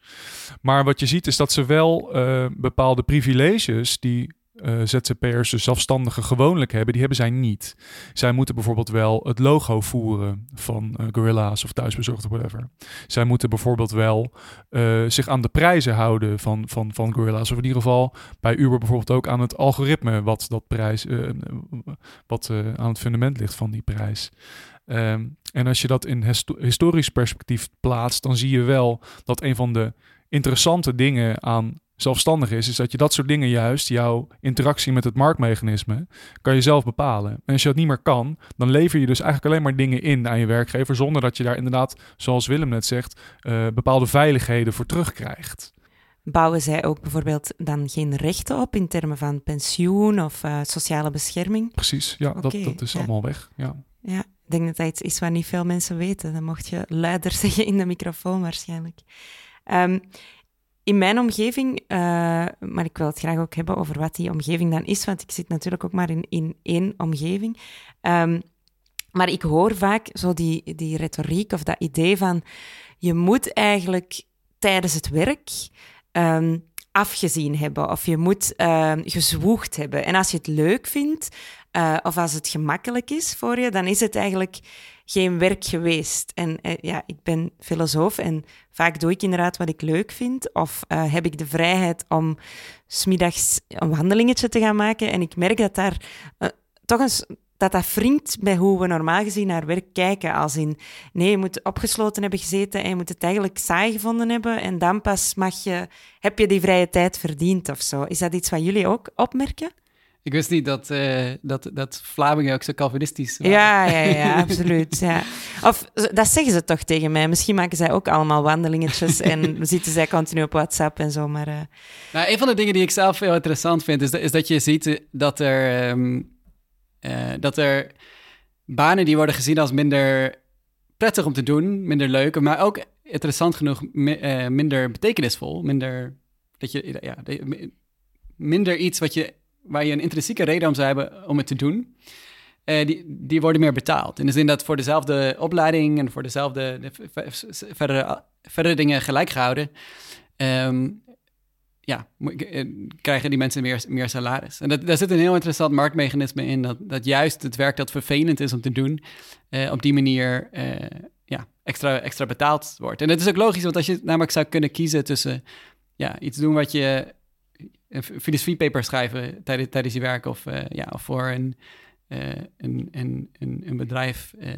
[0.61, 5.63] Maar wat je ziet is dat ze wel uh, bepaalde privileges die uh, ZZP'ers, dus
[5.63, 7.75] zelfstandigen, gewoonlijk hebben, die hebben zij niet.
[8.13, 12.69] Zij moeten bijvoorbeeld wel het logo voeren van uh, Gorilla's of thuisbezorgd of whatever.
[13.07, 14.33] Zij moeten bijvoorbeeld wel
[14.69, 17.51] uh, zich aan de prijzen houden van, van, van Gorilla's.
[17.51, 21.05] Of in ieder geval bij Uber bijvoorbeeld ook aan het algoritme wat dat prijs,
[22.27, 24.31] wat aan het fundament ligt van die prijs.
[24.85, 26.23] Um, en als je dat in
[26.59, 29.93] historisch perspectief plaatst, dan zie je wel dat een van de
[30.29, 35.03] interessante dingen aan zelfstandig is, is dat je dat soort dingen juist, jouw interactie met
[35.03, 36.07] het marktmechanisme,
[36.41, 37.31] kan je zelf bepalen.
[37.31, 40.01] En als je dat niet meer kan, dan lever je dus eigenlijk alleen maar dingen
[40.01, 44.05] in aan je werkgever, zonder dat je daar inderdaad, zoals Willem net zegt, uh, bepaalde
[44.05, 45.73] veiligheden voor terugkrijgt.
[46.23, 51.11] Bouwen zij ook bijvoorbeeld dan geen rechten op in termen van pensioen of uh, sociale
[51.11, 51.73] bescherming?
[51.73, 52.99] Precies, ja, okay, dat, dat is ja.
[52.99, 53.49] allemaal weg.
[53.55, 53.75] Ja.
[54.01, 56.33] ja, ik denk dat dat iets is wat niet veel mensen weten.
[56.33, 58.99] Dan mocht je luider zeggen in de microfoon waarschijnlijk.
[59.71, 60.01] Um,
[60.87, 61.97] in mijn omgeving, uh,
[62.59, 65.31] maar ik wil het graag ook hebben over wat die omgeving dan is, want ik
[65.31, 67.57] zit natuurlijk ook maar in, in één omgeving.
[68.01, 68.41] Um,
[69.11, 72.41] maar ik hoor vaak zo die, die retoriek of dat idee van
[72.97, 74.21] je moet eigenlijk
[74.59, 75.49] tijdens het werk
[76.11, 80.05] um, afgezien hebben of je moet uh, gezwoegd hebben.
[80.05, 81.35] En als je het leuk vindt
[81.77, 84.59] uh, of als het gemakkelijk is voor je, dan is het eigenlijk
[85.05, 86.31] geen werk geweest.
[86.35, 90.53] En uh, ja, ik ben filosoof en vaak doe ik inderdaad wat ik leuk vind.
[90.53, 92.37] Of uh, heb ik de vrijheid om
[92.87, 95.11] smiddags een wandelingetje te gaan maken.
[95.11, 95.97] En ik merk dat daar
[96.85, 97.25] toch eens
[97.57, 100.33] dat dat wringt bij hoe we normaal gezien naar werk kijken.
[100.33, 100.77] Als in,
[101.13, 104.61] nee, je moet opgesloten hebben gezeten en je moet het eigenlijk saai gevonden hebben.
[104.61, 105.87] En dan pas mag je,
[106.19, 108.03] heb je die vrije tijd verdiend of zo.
[108.03, 109.71] Is dat iets wat jullie ook opmerken?
[110.27, 113.57] Ik wist niet dat, uh, dat, dat Vlamingen ook zo Calvinistisch waren.
[113.57, 114.99] Ja, ja, ja, absoluut.
[114.99, 115.23] Ja.
[115.63, 117.27] Of dat zeggen ze toch tegen mij.
[117.27, 121.27] Misschien maken zij ook allemaal wandelingetjes en zitten zij continu op WhatsApp en zo.
[121.27, 121.59] Maar, uh...
[122.13, 124.59] nou, een van de dingen die ik zelf heel interessant vind, is, is dat je
[124.59, 126.37] ziet dat er, um,
[127.01, 127.91] uh, dat er
[128.65, 130.35] banen die worden gezien als minder
[130.97, 135.61] prettig om te doen, minder leuk, maar ook interessant genoeg mi minder betekenisvol.
[135.61, 136.17] Minder,
[136.57, 137.17] dat je, ja,
[138.35, 139.33] minder iets wat je
[139.67, 141.95] waar je een intrinsieke reden om zou hebben om het te doen,
[142.65, 144.19] uh, die, die worden meer betaald.
[144.19, 146.91] In de zin dat voor dezelfde opleiding en voor dezelfde de,
[148.43, 149.71] verdere, dingen gelijk gehouden,
[150.37, 151.01] um,
[151.81, 152.07] ja,
[153.01, 154.61] krijgen die mensen meer, meer salaris.
[154.61, 157.91] En dat, daar zit een heel interessant marktmechanisme in, dat, dat juist het werk dat
[157.91, 159.03] vervelend is om te doen,
[159.49, 160.49] uh, op die manier
[161.25, 163.01] ja, extra, extra betaald wordt.
[163.01, 165.43] En dat is ook logisch, want als je namelijk zou kunnen kiezen tussen
[165.95, 167.15] ja, iets doen wat je
[167.89, 171.55] een filosofiepaper schrijven tijdens, tijdens je werk of, uh, ja, of voor een,
[172.07, 174.53] uh, een, een, een, een, bedrijf uh,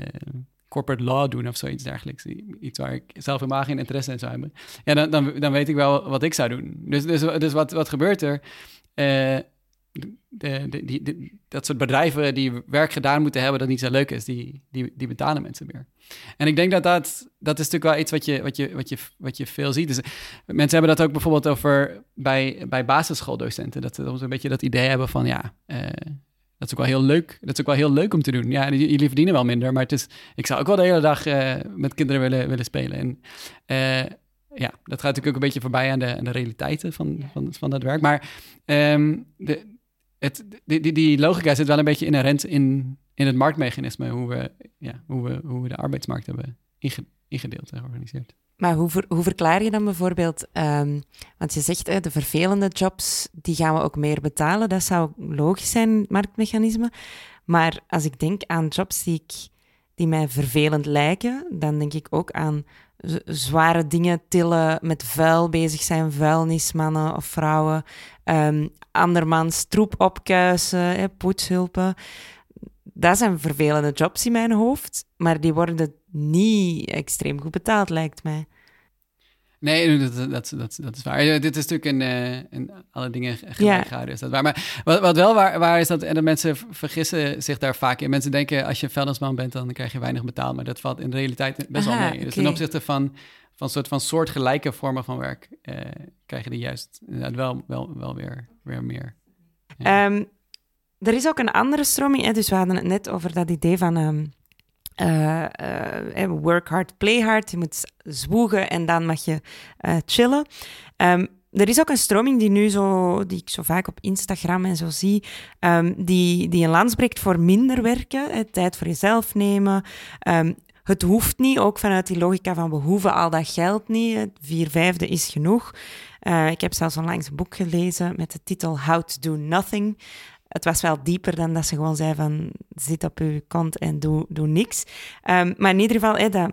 [0.68, 2.26] corporate law doen of zoiets dergelijks.
[2.60, 4.54] Iets waar ik zelf helemaal geen interesse in zou hebben.
[4.84, 6.76] Ja, dan, dan, dan weet ik wel wat ik zou doen.
[6.78, 8.42] Dus, dus, dus wat, wat gebeurt er?
[10.28, 14.64] De, dat soort bedrijven die werk gedaan moeten hebben dat niet zo leuk is, die,
[14.72, 15.88] die, die betalen mensen meer.
[16.38, 18.90] En ik denk dat dat, dat is natuurlijk wel iets wat je, wat je, wat
[18.90, 19.88] je, wat je veel ziet.
[19.88, 20.00] Dus
[20.46, 23.82] mensen hebben dat ook bijvoorbeeld over bij, bij basisschooldocenten.
[23.82, 25.78] Dat ze een beetje dat idee hebben van ja, uh,
[26.58, 27.38] dat is ook wel heel leuk.
[27.42, 28.52] Dat is ook wel heel leuk om te doen.
[28.52, 31.26] Ja, jullie verdienen wel minder, maar het is, ik zou ook wel de hele dag
[31.26, 32.98] uh, met kinderen willen, willen spelen.
[32.98, 33.20] En
[33.68, 34.12] uh,
[34.56, 37.54] ja, dat gaat natuurlijk ook een beetje voorbij aan de, aan de realiteiten van, van,
[37.54, 38.02] van dat werk.
[38.02, 38.30] Maar
[38.66, 39.78] um, de,
[40.20, 44.28] het, die, die, die logica zit wel een beetje inherent in, in het marktmechanisme, hoe
[44.28, 46.58] we, ja, hoe, we, hoe we de arbeidsmarkt hebben
[47.28, 48.36] ingedeeld en georganiseerd.
[48.58, 51.04] Maar hoe, hoe verklaar je dan bijvoorbeeld, um,
[51.38, 55.72] want je zegt de vervelende jobs, die gaan we ook meer betalen, dat zou logisch
[55.72, 56.92] zijn, marktmechanisme.
[57.46, 59.48] Maar als ik denk aan jobs die, ik,
[59.96, 62.64] die mij vervelend lijken, dan denk ik ook aan
[63.26, 67.84] zware dingen tillen, met vuil bezig zijn, vuilnismannen of vrouwen,
[68.24, 71.94] um, andermans troep opkuisen, hè, poetshulpen.
[72.84, 78.24] Dat zijn vervelende jobs in mijn hoofd, maar die worden niet extreem goed betaald, lijkt
[78.24, 78.48] mij.
[79.60, 81.18] Nee, dat, dat, dat, dat is waar.
[81.42, 84.06] Dit is natuurlijk in, uh, in alle dingen gelijk ja.
[84.06, 84.44] is dat waar.
[84.44, 88.02] Maar wat, wat wel waar, waar is, dat, en de mensen vergissen zich daar vaak
[88.02, 88.10] in.
[88.10, 90.56] Mensen denken, als je vuilnisman bent, dan krijg je weinig betaald.
[90.56, 92.24] Maar dat valt in de realiteit best Aha, wel mee.
[92.24, 93.16] Dus ten opzichte van,
[93.56, 95.76] van soort van soortgelijke vormen van werk uh,
[96.26, 99.16] krijgen die juist inderdaad wel, wel, wel weer, weer meer.
[99.78, 100.24] Ehm,
[101.00, 102.32] er is ook een andere stroming, hè?
[102.32, 104.34] dus we hadden het net over dat idee van um,
[105.02, 107.52] uh, work hard, play hard.
[107.52, 109.42] Je moet zwoegen en dan mag je
[110.06, 110.46] chillen.
[110.98, 114.66] Um, er is ook een stroming die nu zo, die ik zo vaak op Instagram
[114.66, 115.24] en zo zie,
[115.98, 119.84] die, die een lans breekt voor minder werken, tijd voor jezelf nemen,
[120.84, 124.30] het hoeft niet, ook vanuit die logica van we hoeven al dat geld niet.
[124.42, 125.72] Vier vijfde is genoeg.
[126.50, 129.98] Ik heb zelfs onlangs een boek gelezen met de titel How to Do Nothing.
[130.50, 134.00] Het was wel dieper dan dat ze gewoon zei van zit op je kont en
[134.00, 134.84] doe, doe niks.
[135.30, 136.52] Um, maar in ieder geval, hè, dat,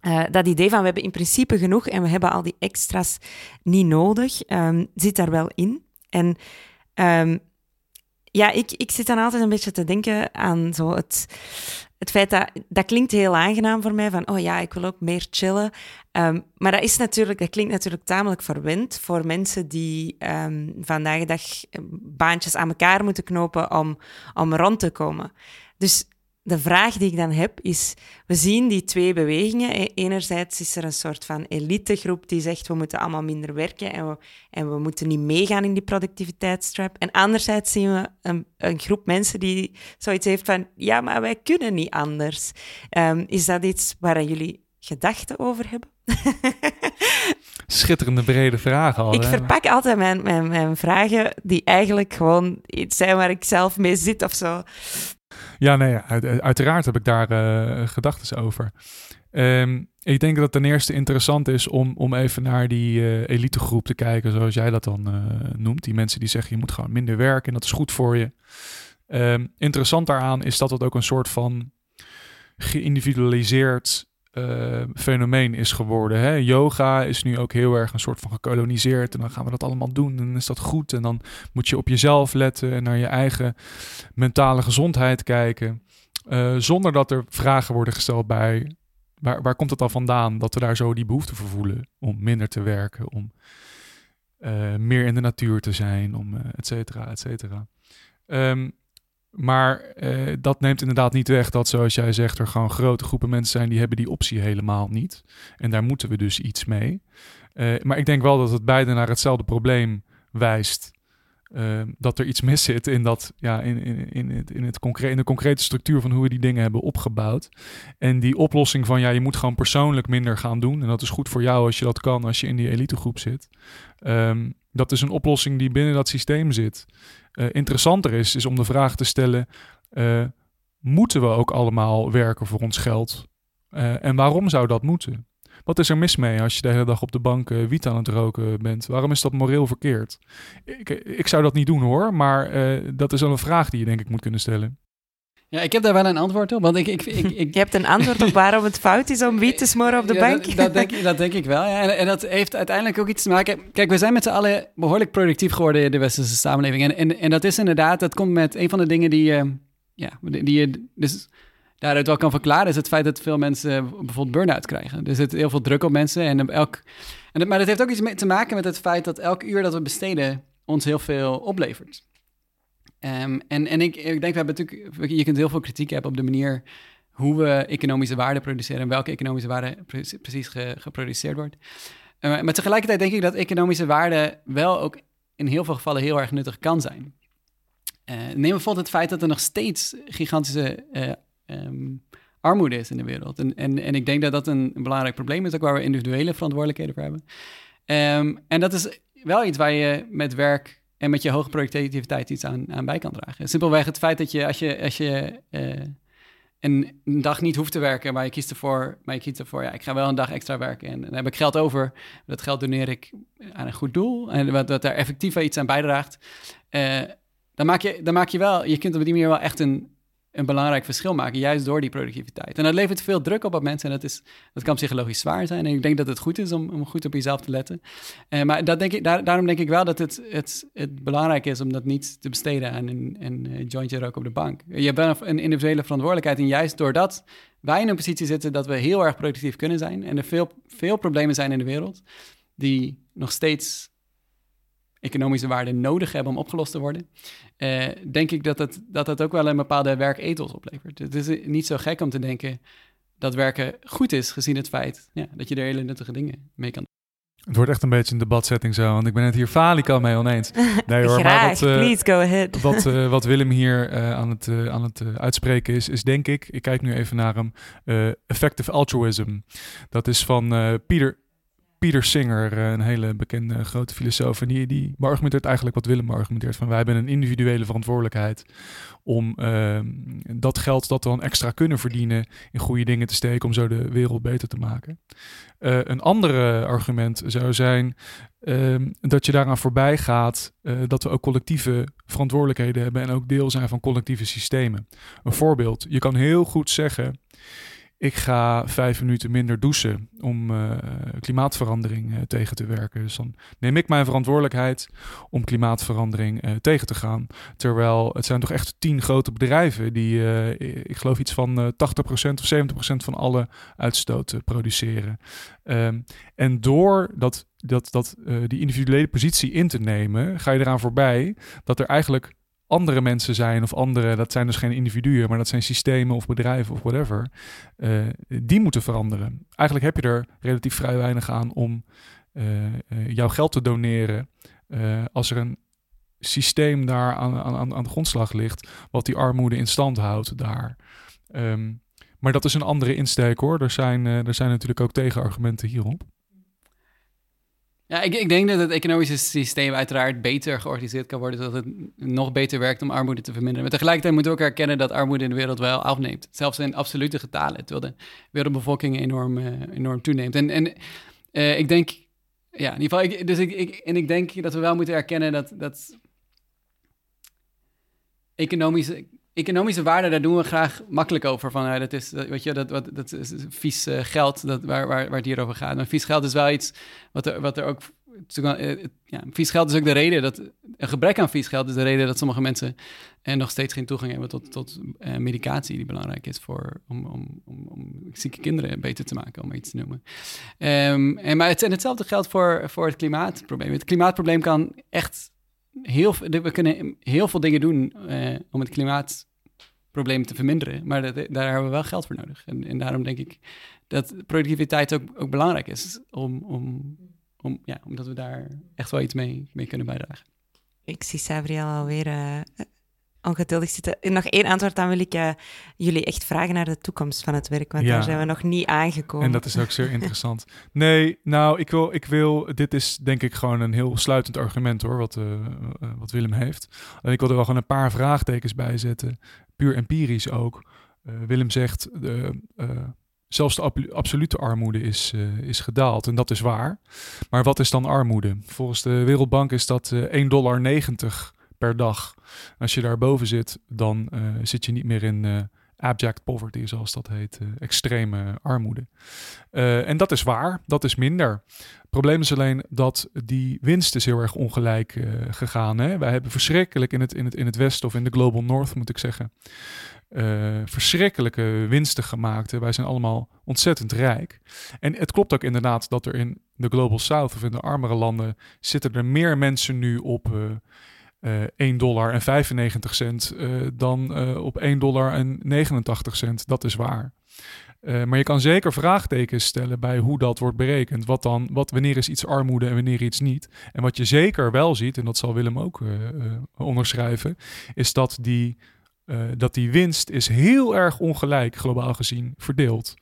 [0.00, 3.18] uh, dat idee van we hebben in principe genoeg en we hebben al die extra's
[3.62, 5.84] niet nodig, um, zit daar wel in.
[6.08, 6.36] En
[6.94, 7.40] um,
[8.36, 11.26] ja, ik, ik zit dan altijd een beetje te denken aan zo het,
[11.98, 15.00] het feit dat dat klinkt heel aangenaam voor mij, van oh ja, ik wil ook
[15.00, 15.70] meer chillen.
[16.12, 21.18] Um, maar dat, is natuurlijk, dat klinkt natuurlijk tamelijk verwend voor mensen die um, vandaag
[21.18, 21.42] de dag
[22.00, 23.98] baantjes aan elkaar moeten knopen om,
[24.34, 25.32] om rond te komen.
[25.78, 26.08] Dus
[26.46, 27.94] de vraag die ik dan heb is,
[28.26, 29.70] we zien die twee bewegingen.
[29.94, 34.08] Enerzijds is er een soort van elitegroep die zegt, we moeten allemaal minder werken en
[34.08, 34.16] we,
[34.50, 36.96] en we moeten niet meegaan in die productiviteitstrap.
[36.98, 41.36] En anderzijds zien we een, een groep mensen die zoiets heeft van, ja, maar wij
[41.36, 42.52] kunnen niet anders.
[42.98, 45.90] Um, is dat iets waar jullie gedachten over hebben?
[47.66, 49.14] Schitterende brede vragen al.
[49.14, 53.78] Ik verpak altijd mijn, mijn, mijn vragen die eigenlijk gewoon iets zijn waar ik zelf
[53.78, 54.62] mee zit of zo.
[55.58, 55.96] Ja, nee,
[56.40, 58.72] uiteraard heb ik daar uh, gedachten over.
[59.30, 63.28] Ehm, ik denk dat het ten eerste interessant is om, om even naar die uh,
[63.28, 65.84] elitegroep te kijken, zoals jij dat dan uh, noemt.
[65.84, 68.32] Die mensen die zeggen je moet gewoon minder werken en dat is goed voor je.
[69.08, 71.70] Um, interessant daaraan is dat het ook een soort van
[72.56, 74.05] geïndividualiseerd
[74.38, 76.18] uh, fenomeen is geworden.
[76.18, 76.34] Hè?
[76.34, 79.14] Yoga is nu ook heel erg een soort van gekoloniseerd.
[79.14, 80.10] En dan gaan we dat allemaal doen.
[80.10, 80.92] En dan is dat goed.
[80.92, 81.20] En dan
[81.52, 83.54] moet je op jezelf letten en naar je eigen
[84.14, 85.82] mentale gezondheid kijken.
[86.28, 88.76] Uh, zonder dat er vragen worden gesteld bij
[89.20, 92.16] waar, waar komt het al vandaan dat we daar zo die behoefte voor voelen om
[92.18, 93.32] minder te werken, om
[94.40, 97.66] uh, meer in de natuur te zijn, om uh, et cetera, et cetera.
[98.26, 98.72] Um,
[99.36, 103.28] maar uh, dat neemt inderdaad niet weg dat, zoals jij zegt, er gewoon grote groepen
[103.28, 105.24] mensen zijn die hebben die optie helemaal niet.
[105.56, 107.02] En daar moeten we dus iets mee.
[107.54, 110.94] Uh, maar ik denk wel dat het beide naar hetzelfde probleem wijst.
[111.52, 115.16] Uh, dat er iets mis zit in, dat, ja, in, in, in, in, het in
[115.16, 117.48] de concrete structuur van hoe we die dingen hebben opgebouwd.
[117.98, 120.82] En die oplossing van ja, je moet gewoon persoonlijk minder gaan doen.
[120.82, 123.18] En dat is goed voor jou als je dat kan, als je in die elitegroep
[123.18, 123.48] zit.
[124.06, 126.86] Um, dat is een oplossing die binnen dat systeem zit.
[127.32, 129.46] Uh, interessanter is, is om de vraag te stellen:
[129.92, 130.24] uh,
[130.78, 133.24] moeten we ook allemaal werken voor ons geld?
[133.70, 135.26] Uh, en waarom zou dat moeten?
[135.64, 137.96] Wat is er mis mee als je de hele dag op de bank wiet aan
[137.96, 138.86] het roken bent?
[138.86, 140.18] Waarom is dat moreel verkeerd?
[140.64, 142.50] Ik, ik zou dat niet doen hoor, maar
[142.96, 144.78] dat is wel een vraag die je denk ik moet kunnen stellen.
[145.48, 146.62] Ja, ik heb daar wel een antwoord op.
[146.62, 147.54] Want ik, ik, ik, ik...
[147.54, 150.18] Je hebt een antwoord op waarom het fout is om wiet te smoren op de
[150.26, 150.44] bank?
[150.44, 151.62] Dat, dat, denk, dat denk ik wel.
[151.62, 151.82] Ja.
[151.82, 153.72] En, en, dat heeft uiteindelijk ook iets te maken...
[153.72, 156.82] Kijk, we zijn met z'n allen behoorlijk productief geworden in de westerse samenleving.
[156.82, 159.42] En, en, en dat is inderdaad, dat komt met een van de dingen die, uh,
[159.94, 161.28] ja, die je dus
[161.78, 162.68] daaruit wel kan verklaren...
[162.68, 165.04] is het feit dat veel mensen bijvoorbeeld burn-out krijgen.
[165.04, 166.22] Er zit heel veel druk op mensen.
[166.22, 166.82] En elk,
[167.32, 169.74] en, maar dat heeft ook iets te maken met het feit dat elk uur dat
[169.74, 170.42] we besteden...
[170.64, 172.04] ons heel veel oplevert.
[173.00, 176.10] Um, en en ik, ik denk, we hebben natuurlijk, je kunt heel veel kritiek hebben
[176.10, 176.62] op de manier
[177.10, 179.76] hoe we economische waarde produceren en welke economische waarde
[180.22, 181.56] precies geproduceerd wordt.
[182.20, 184.98] Uh, maar tegelijkertijd denk ik dat economische waarde wel ook
[185.34, 187.14] in heel veel gevallen heel erg nuttig kan zijn.
[188.10, 191.12] Uh, neem bijvoorbeeld het feit dat er nog steeds gigantische uh,
[191.66, 192.02] um,
[192.40, 193.38] armoede is in de wereld.
[193.38, 196.34] En, en, en ik denk dat dat een, belangrijk probleem is, ook waar we individuele
[196.34, 197.24] verantwoordelijkheden voor hebben.
[198.48, 202.44] En dat is wel iets waar je met werk en met je hoge productiviteit iets
[202.44, 203.48] aan, aan bij kan dragen.
[203.48, 205.82] Simpelweg het feit dat je als je, als je uh,
[206.60, 209.72] een, dag niet hoeft te werken, maar je kiest ervoor, maar je kiest ervoor, ja,
[209.72, 211.92] ik ga wel een dag extra werken en dan heb ik geld over.
[212.26, 213.10] Dat geld doneer ik
[213.52, 216.18] aan een goed doel en wat, wat daar effectief iets aan bijdraagt.
[216.70, 217.00] Uh,
[217.54, 219.95] dan maak, je, dan maak je wel, je kunt op die manier wel echt een,
[220.36, 222.58] een belangrijk verschil maken, juist door die productiviteit.
[222.58, 224.22] En dat levert veel druk op op mensen en dat, is,
[224.52, 225.66] dat kan psychologisch zwaar zijn.
[225.66, 227.80] En ik denk dat het goed is om, om goed op jezelf te letten.
[228.28, 231.46] Uh, maar dat denk ik, daar, daarom denk ik wel dat het, het, het belangrijk
[231.46, 234.60] is om dat niet te besteden aan een, een uh, jointje roken op de bank.
[234.66, 237.24] Je hebt wel een individuele verantwoordelijkheid en juist doordat
[237.60, 240.50] wij in een positie zitten dat we heel erg productief kunnen zijn en er veel,
[240.66, 242.02] veel problemen zijn in de wereld
[242.54, 243.94] die nog steeds
[245.06, 247.08] economische waarde nodig hebben om opgelost te worden,
[247.58, 250.98] uh, denk ik dat het, dat het ook wel een bepaalde werkethos oplevert.
[250.98, 252.60] Het is niet zo gek om te denken,
[253.18, 256.70] dat werken goed is, gezien het feit ja, dat je er hele nuttige dingen mee
[256.70, 256.86] kan
[257.44, 260.16] Het wordt echt een beetje een debatsetting zo, want ik ben het hier falikant mee
[260.16, 260.50] oneens.
[260.86, 262.60] Nee hoor, Graag, maar wat, eh, please go ahead.
[262.60, 266.02] wat, eh, wat Willem hier eh, aan het, eh, aan het eh, uitspreken is, is
[266.02, 267.52] denk ik, ik kijk nu even naar hem,
[267.84, 269.40] eh, effective altruism.
[269.88, 270.74] Dat is van eh,
[271.86, 274.40] Peter, Singer, eh, een hele bekende grote filosoof.
[274.40, 274.94] En die, die
[275.40, 276.56] eigenlijk wat Willem beargumenteert.
[276.56, 278.44] Van wij hebben een individuele verantwoordelijkheid
[279.02, 279.86] om ehm,
[280.40, 283.68] dat geld dat we dan extra kunnen verdienen in goede dingen te steken om zo
[283.68, 284.98] de wereld beter te maken.
[285.58, 287.96] Eh, een andere argument zou zijn
[288.40, 293.28] ehm, dat je daaraan voorbij gaat eh, dat we ook collectieve verantwoordelijkheden hebben en ook
[293.28, 294.88] deel zijn van collectieve systemen.
[295.22, 297.20] Een voorbeeld, je kan heel goed zeggen,
[297.98, 300.70] ik ga vijf minuten minder douchen om eh,
[301.20, 303.02] klimaatverandering eh, tegen te werken.
[303.02, 304.88] Dus dan neem ik mijn verantwoordelijkheid
[305.30, 307.26] om klimaatverandering eh, tegen te gaan.
[307.56, 310.20] Terwijl het zijn toch echt tien grote bedrijven die,
[310.82, 311.68] ik geloof iets van eh 80%
[312.34, 315.18] of 70% van alle uitstoot produceren.
[315.62, 316.00] Ehm,
[316.34, 318.14] en door dat, dat, dat,
[318.46, 322.35] die individuele positie in te nemen, ga je eraan voorbij dat er eigenlijk
[322.66, 326.26] andere mensen zijn of andere, dat zijn dus geen individuen, maar dat zijn systemen of
[326.26, 327.30] bedrijven of whatever,
[327.76, 329.46] eh, die moeten veranderen.
[329.54, 331.84] Eigenlijk heb je er relatief vrij weinig aan om
[332.32, 332.72] eh, eh,
[333.08, 334.28] jouw geld te doneren
[335.12, 335.58] als er een
[336.18, 340.76] systeem daar aan, aan, aan de grondslag ligt, wat die armoede in stand houdt daar.
[341.30, 341.72] Ehm,
[342.18, 343.60] maar dat is een andere insteek hoor.
[343.60, 346.02] Er zijn, er zijn natuurlijk ook tegenargumenten hierop.
[347.88, 351.74] Ja, ik, ik denk dat het economische systeem uiteraard beter georganiseerd kan worden, zodat het
[351.96, 353.62] nog beter werkt om armoede te verminderen.
[353.62, 356.28] Maar tegelijkertijd moeten we ook erkennen dat armoede in de wereld wel afneemt.
[356.30, 360.34] Zelfs in absolute getalen, terwijl de wereldbevolking enorm, eh, enorm toeneemt.
[360.34, 360.72] En, en
[361.30, 361.90] eh, ik denk,
[362.50, 365.32] ja, in ieder geval, dus ik, ik, en ik denk dat we wel moeten erkennen
[365.32, 365.98] dat, dat
[368.34, 369.06] economische,
[369.36, 371.50] economische waarde, daar doen we graag makkelijk over.
[371.50, 374.86] Van, ja, dat is, weet je, dat, wat, dat is vies eh, geld dat, waar,
[374.86, 375.76] waar, waar het hier over gaat.
[375.76, 376.72] Maar vies geld is wel iets
[377.12, 377.80] wat er, wat er ook...
[378.34, 380.38] eh, Ja, vies geld is ook de reden dat...
[380.76, 382.74] Een gebrek aan vies geld is de reden dat sommige mensen...
[383.22, 385.76] eh, nog steeds geen toegang hebben tot, tot eh, medicatie...
[385.76, 389.76] die belangrijk is voor, om, om, om, zieke kinderen beter te maken, om iets te
[389.76, 390.02] noemen.
[390.58, 393.72] Ehm, en, maar het, en hetzelfde geldt voor, voor het klimaatprobleem.
[393.72, 395.30] Het klimaatprobleem kan echt
[395.82, 396.14] heel...
[396.14, 400.86] We kunnen heel veel dingen doen eh, om het klimaatprobleem te verminderen.
[400.86, 402.42] Maar daar hebben we wel geld voor nodig.
[402.46, 403.38] En, en daarom denk ik
[403.86, 406.00] dat productiviteit ook, ook belangrijk is.
[406.10, 406.96] Om, om,
[407.40, 410.26] om, ja, omdat we daar echt wel iets mee, mee kunnen bijdragen.
[410.84, 412.06] Ik zie Sabriel alweer
[413.26, 414.00] ongeduldig zitten.
[414.00, 415.30] En Nog één antwoord, dan wil ik eh,
[415.76, 417.90] jullie echt vragen naar de toekomst van het werk, want Ja.
[417.92, 419.26] daar zijn we nog niet aangekomen.
[419.26, 420.44] En dat is ook zeer interessant.
[420.72, 424.82] Nee, nou, ik wil, ik wil, dit is denk ik gewoon een heel sluitend argument
[424.82, 425.40] hoor, wat, eh, eh,
[425.98, 426.68] wat Willem heeft.
[427.02, 429.18] En ik wil er wel gewoon een paar vraagtekens bij zetten,
[429.56, 430.64] puur empirisch ook.
[431.26, 431.88] Willem zegt,
[433.28, 435.12] zelfs de ab- absolute armoede is,
[435.42, 436.80] is gedaald en dat is waar.
[437.30, 438.36] Maar wat is dan armoede?
[438.44, 440.60] Volgens de Wereldbank is dat eh 1,90 dollar
[441.58, 442.14] per dag.
[442.58, 445.40] Als je daarboven zit, dan eh, zit je niet meer in eh,
[445.76, 448.86] abject poverty, zoals dat heet, eh, extreme armoede.
[449.86, 451.42] En dat is waar, dat is minder.
[451.56, 455.78] Het probleem is alleen dat die winst is heel erg ongelijk gegaan.
[455.78, 455.98] Hè?
[455.98, 458.74] Wij hebben verschrikkelijk in het, in, het, in het Westen of in de Global North,
[458.74, 459.32] moet ik zeggen,
[460.64, 462.50] verschrikkelijke winsten gemaakt.
[462.50, 464.40] Wij zijn allemaal ontzettend rijk.
[464.80, 467.94] En het klopt ook inderdaad dat er in de Global South of in de armere
[467.94, 470.28] landen zitten er meer mensen nu op
[471.20, 476.46] eh, 1 dollar en 95 cent eh, dan eh, op 1 dollar en 89 cent.
[476.46, 477.12] Dat is waar.
[477.80, 481.04] Maar je kan zeker vraagtekens stellen bij hoe dat wordt berekend.
[481.04, 483.48] Wat dan, wat, wanneer is iets armoede en wanneer iets niet?
[483.72, 485.82] En wat je zeker wel ziet, en dat zal Willem ook
[486.56, 487.36] onderschrijven,
[487.74, 488.58] is dat die,
[489.36, 492.94] dat die winst is heel erg ongelijk globaal gezien verdeeld.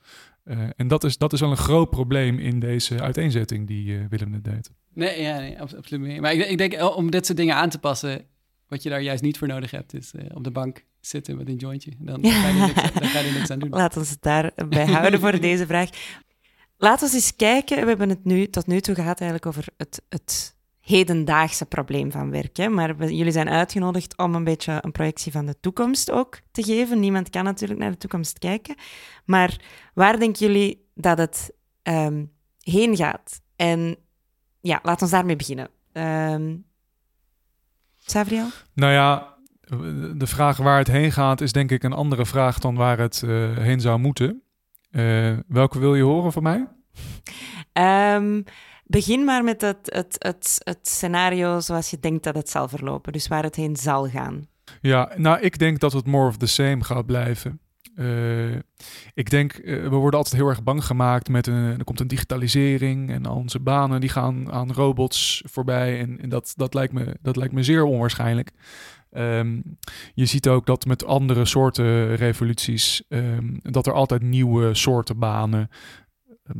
[0.45, 4.05] Eh, en dat is, dat is wel een groot probleem in deze uiteenzetting die eh,
[4.09, 4.71] Willem net deed.
[4.93, 6.21] Nee, ja, nee abs- absoluut mee.
[6.21, 8.25] Maar ik, ik denk om dit soort dingen aan te passen,
[8.67, 11.47] wat je daar juist niet voor nodig hebt, is eh, op de bank zitten met
[11.47, 11.91] een jointje.
[11.99, 13.69] Dan, dan, ga, je niks, dan ga je niks aan doen.
[13.83, 15.89] Laten we het daarbij houden voor deze vraag.
[16.77, 17.81] Laten we eens kijken.
[17.81, 20.54] We hebben het nu tot nu toe gehad eigenlijk over het, het
[20.85, 22.57] hedendaagse probleem van werk.
[22.57, 22.67] Hè?
[22.69, 26.63] Maar we- jullie zijn uitgenodigd om een beetje een projectie van de toekomst ook te
[26.63, 26.99] geven.
[26.99, 28.75] Niemand kan natuurlijk naar de toekomst kijken.
[29.25, 29.57] Maar
[29.93, 32.25] waar denken jullie dat het ehm,
[32.59, 33.41] heen gaat?
[33.55, 33.95] En
[34.61, 35.69] ja, laten we daarmee beginnen.
[35.91, 36.55] Ehm
[37.97, 38.47] Savriel?
[38.73, 39.33] Nou ja,
[40.17, 43.23] de vraag waar het heen gaat is denk ik een andere vraag dan waar het
[43.23, 44.41] eh, heen zou moeten.
[44.91, 46.67] Eh, welke wil je horen van mij?
[47.73, 48.41] Ehm,
[48.85, 53.13] begin maar met het, het, het, het scenario zoals je denkt dat het zal verlopen.
[53.13, 54.47] Dus waar het heen zal gaan.
[54.81, 57.59] Ja, nou, ik denk dat het more of the same gaat blijven.
[57.95, 58.55] Eh,
[59.13, 62.07] ik denk, eh, we worden altijd heel erg bang gemaakt met een, er komt een
[62.07, 65.99] digitalisering en onze banen die gaan aan robots voorbij.
[65.99, 68.51] En, en dat, dat, lijkt me, dat lijkt me zeer onwaarschijnlijk.
[69.11, 69.61] Ehm,
[70.13, 75.69] je ziet ook dat met andere soorten revoluties, ehm, dat er altijd nieuwe soorten banen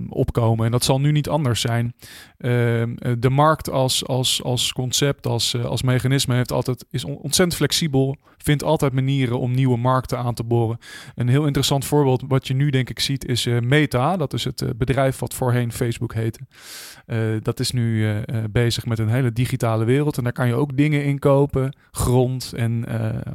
[0.09, 0.65] opkomen.
[0.65, 1.93] En dat zal nu niet anders zijn.
[2.37, 7.03] Ehm, eh, de markt als, als, als concept, als, eh, als mechanisme heeft altijd, is
[7.03, 8.15] ontzettend flexibel.
[8.37, 10.77] Vindt altijd manieren om nieuwe markten aan te boren.
[11.15, 14.17] Een heel interessant voorbeeld wat je nu denk ik ziet is uh, Meta.
[14.17, 16.39] Dat is het bedrijf wat voorheen Facebook heette.
[17.41, 18.21] dat is nu
[18.51, 20.17] bezig met een hele digitale wereld.
[20.17, 21.75] En daar kan je ook dingen inkopen.
[21.91, 23.33] Grond en ehm,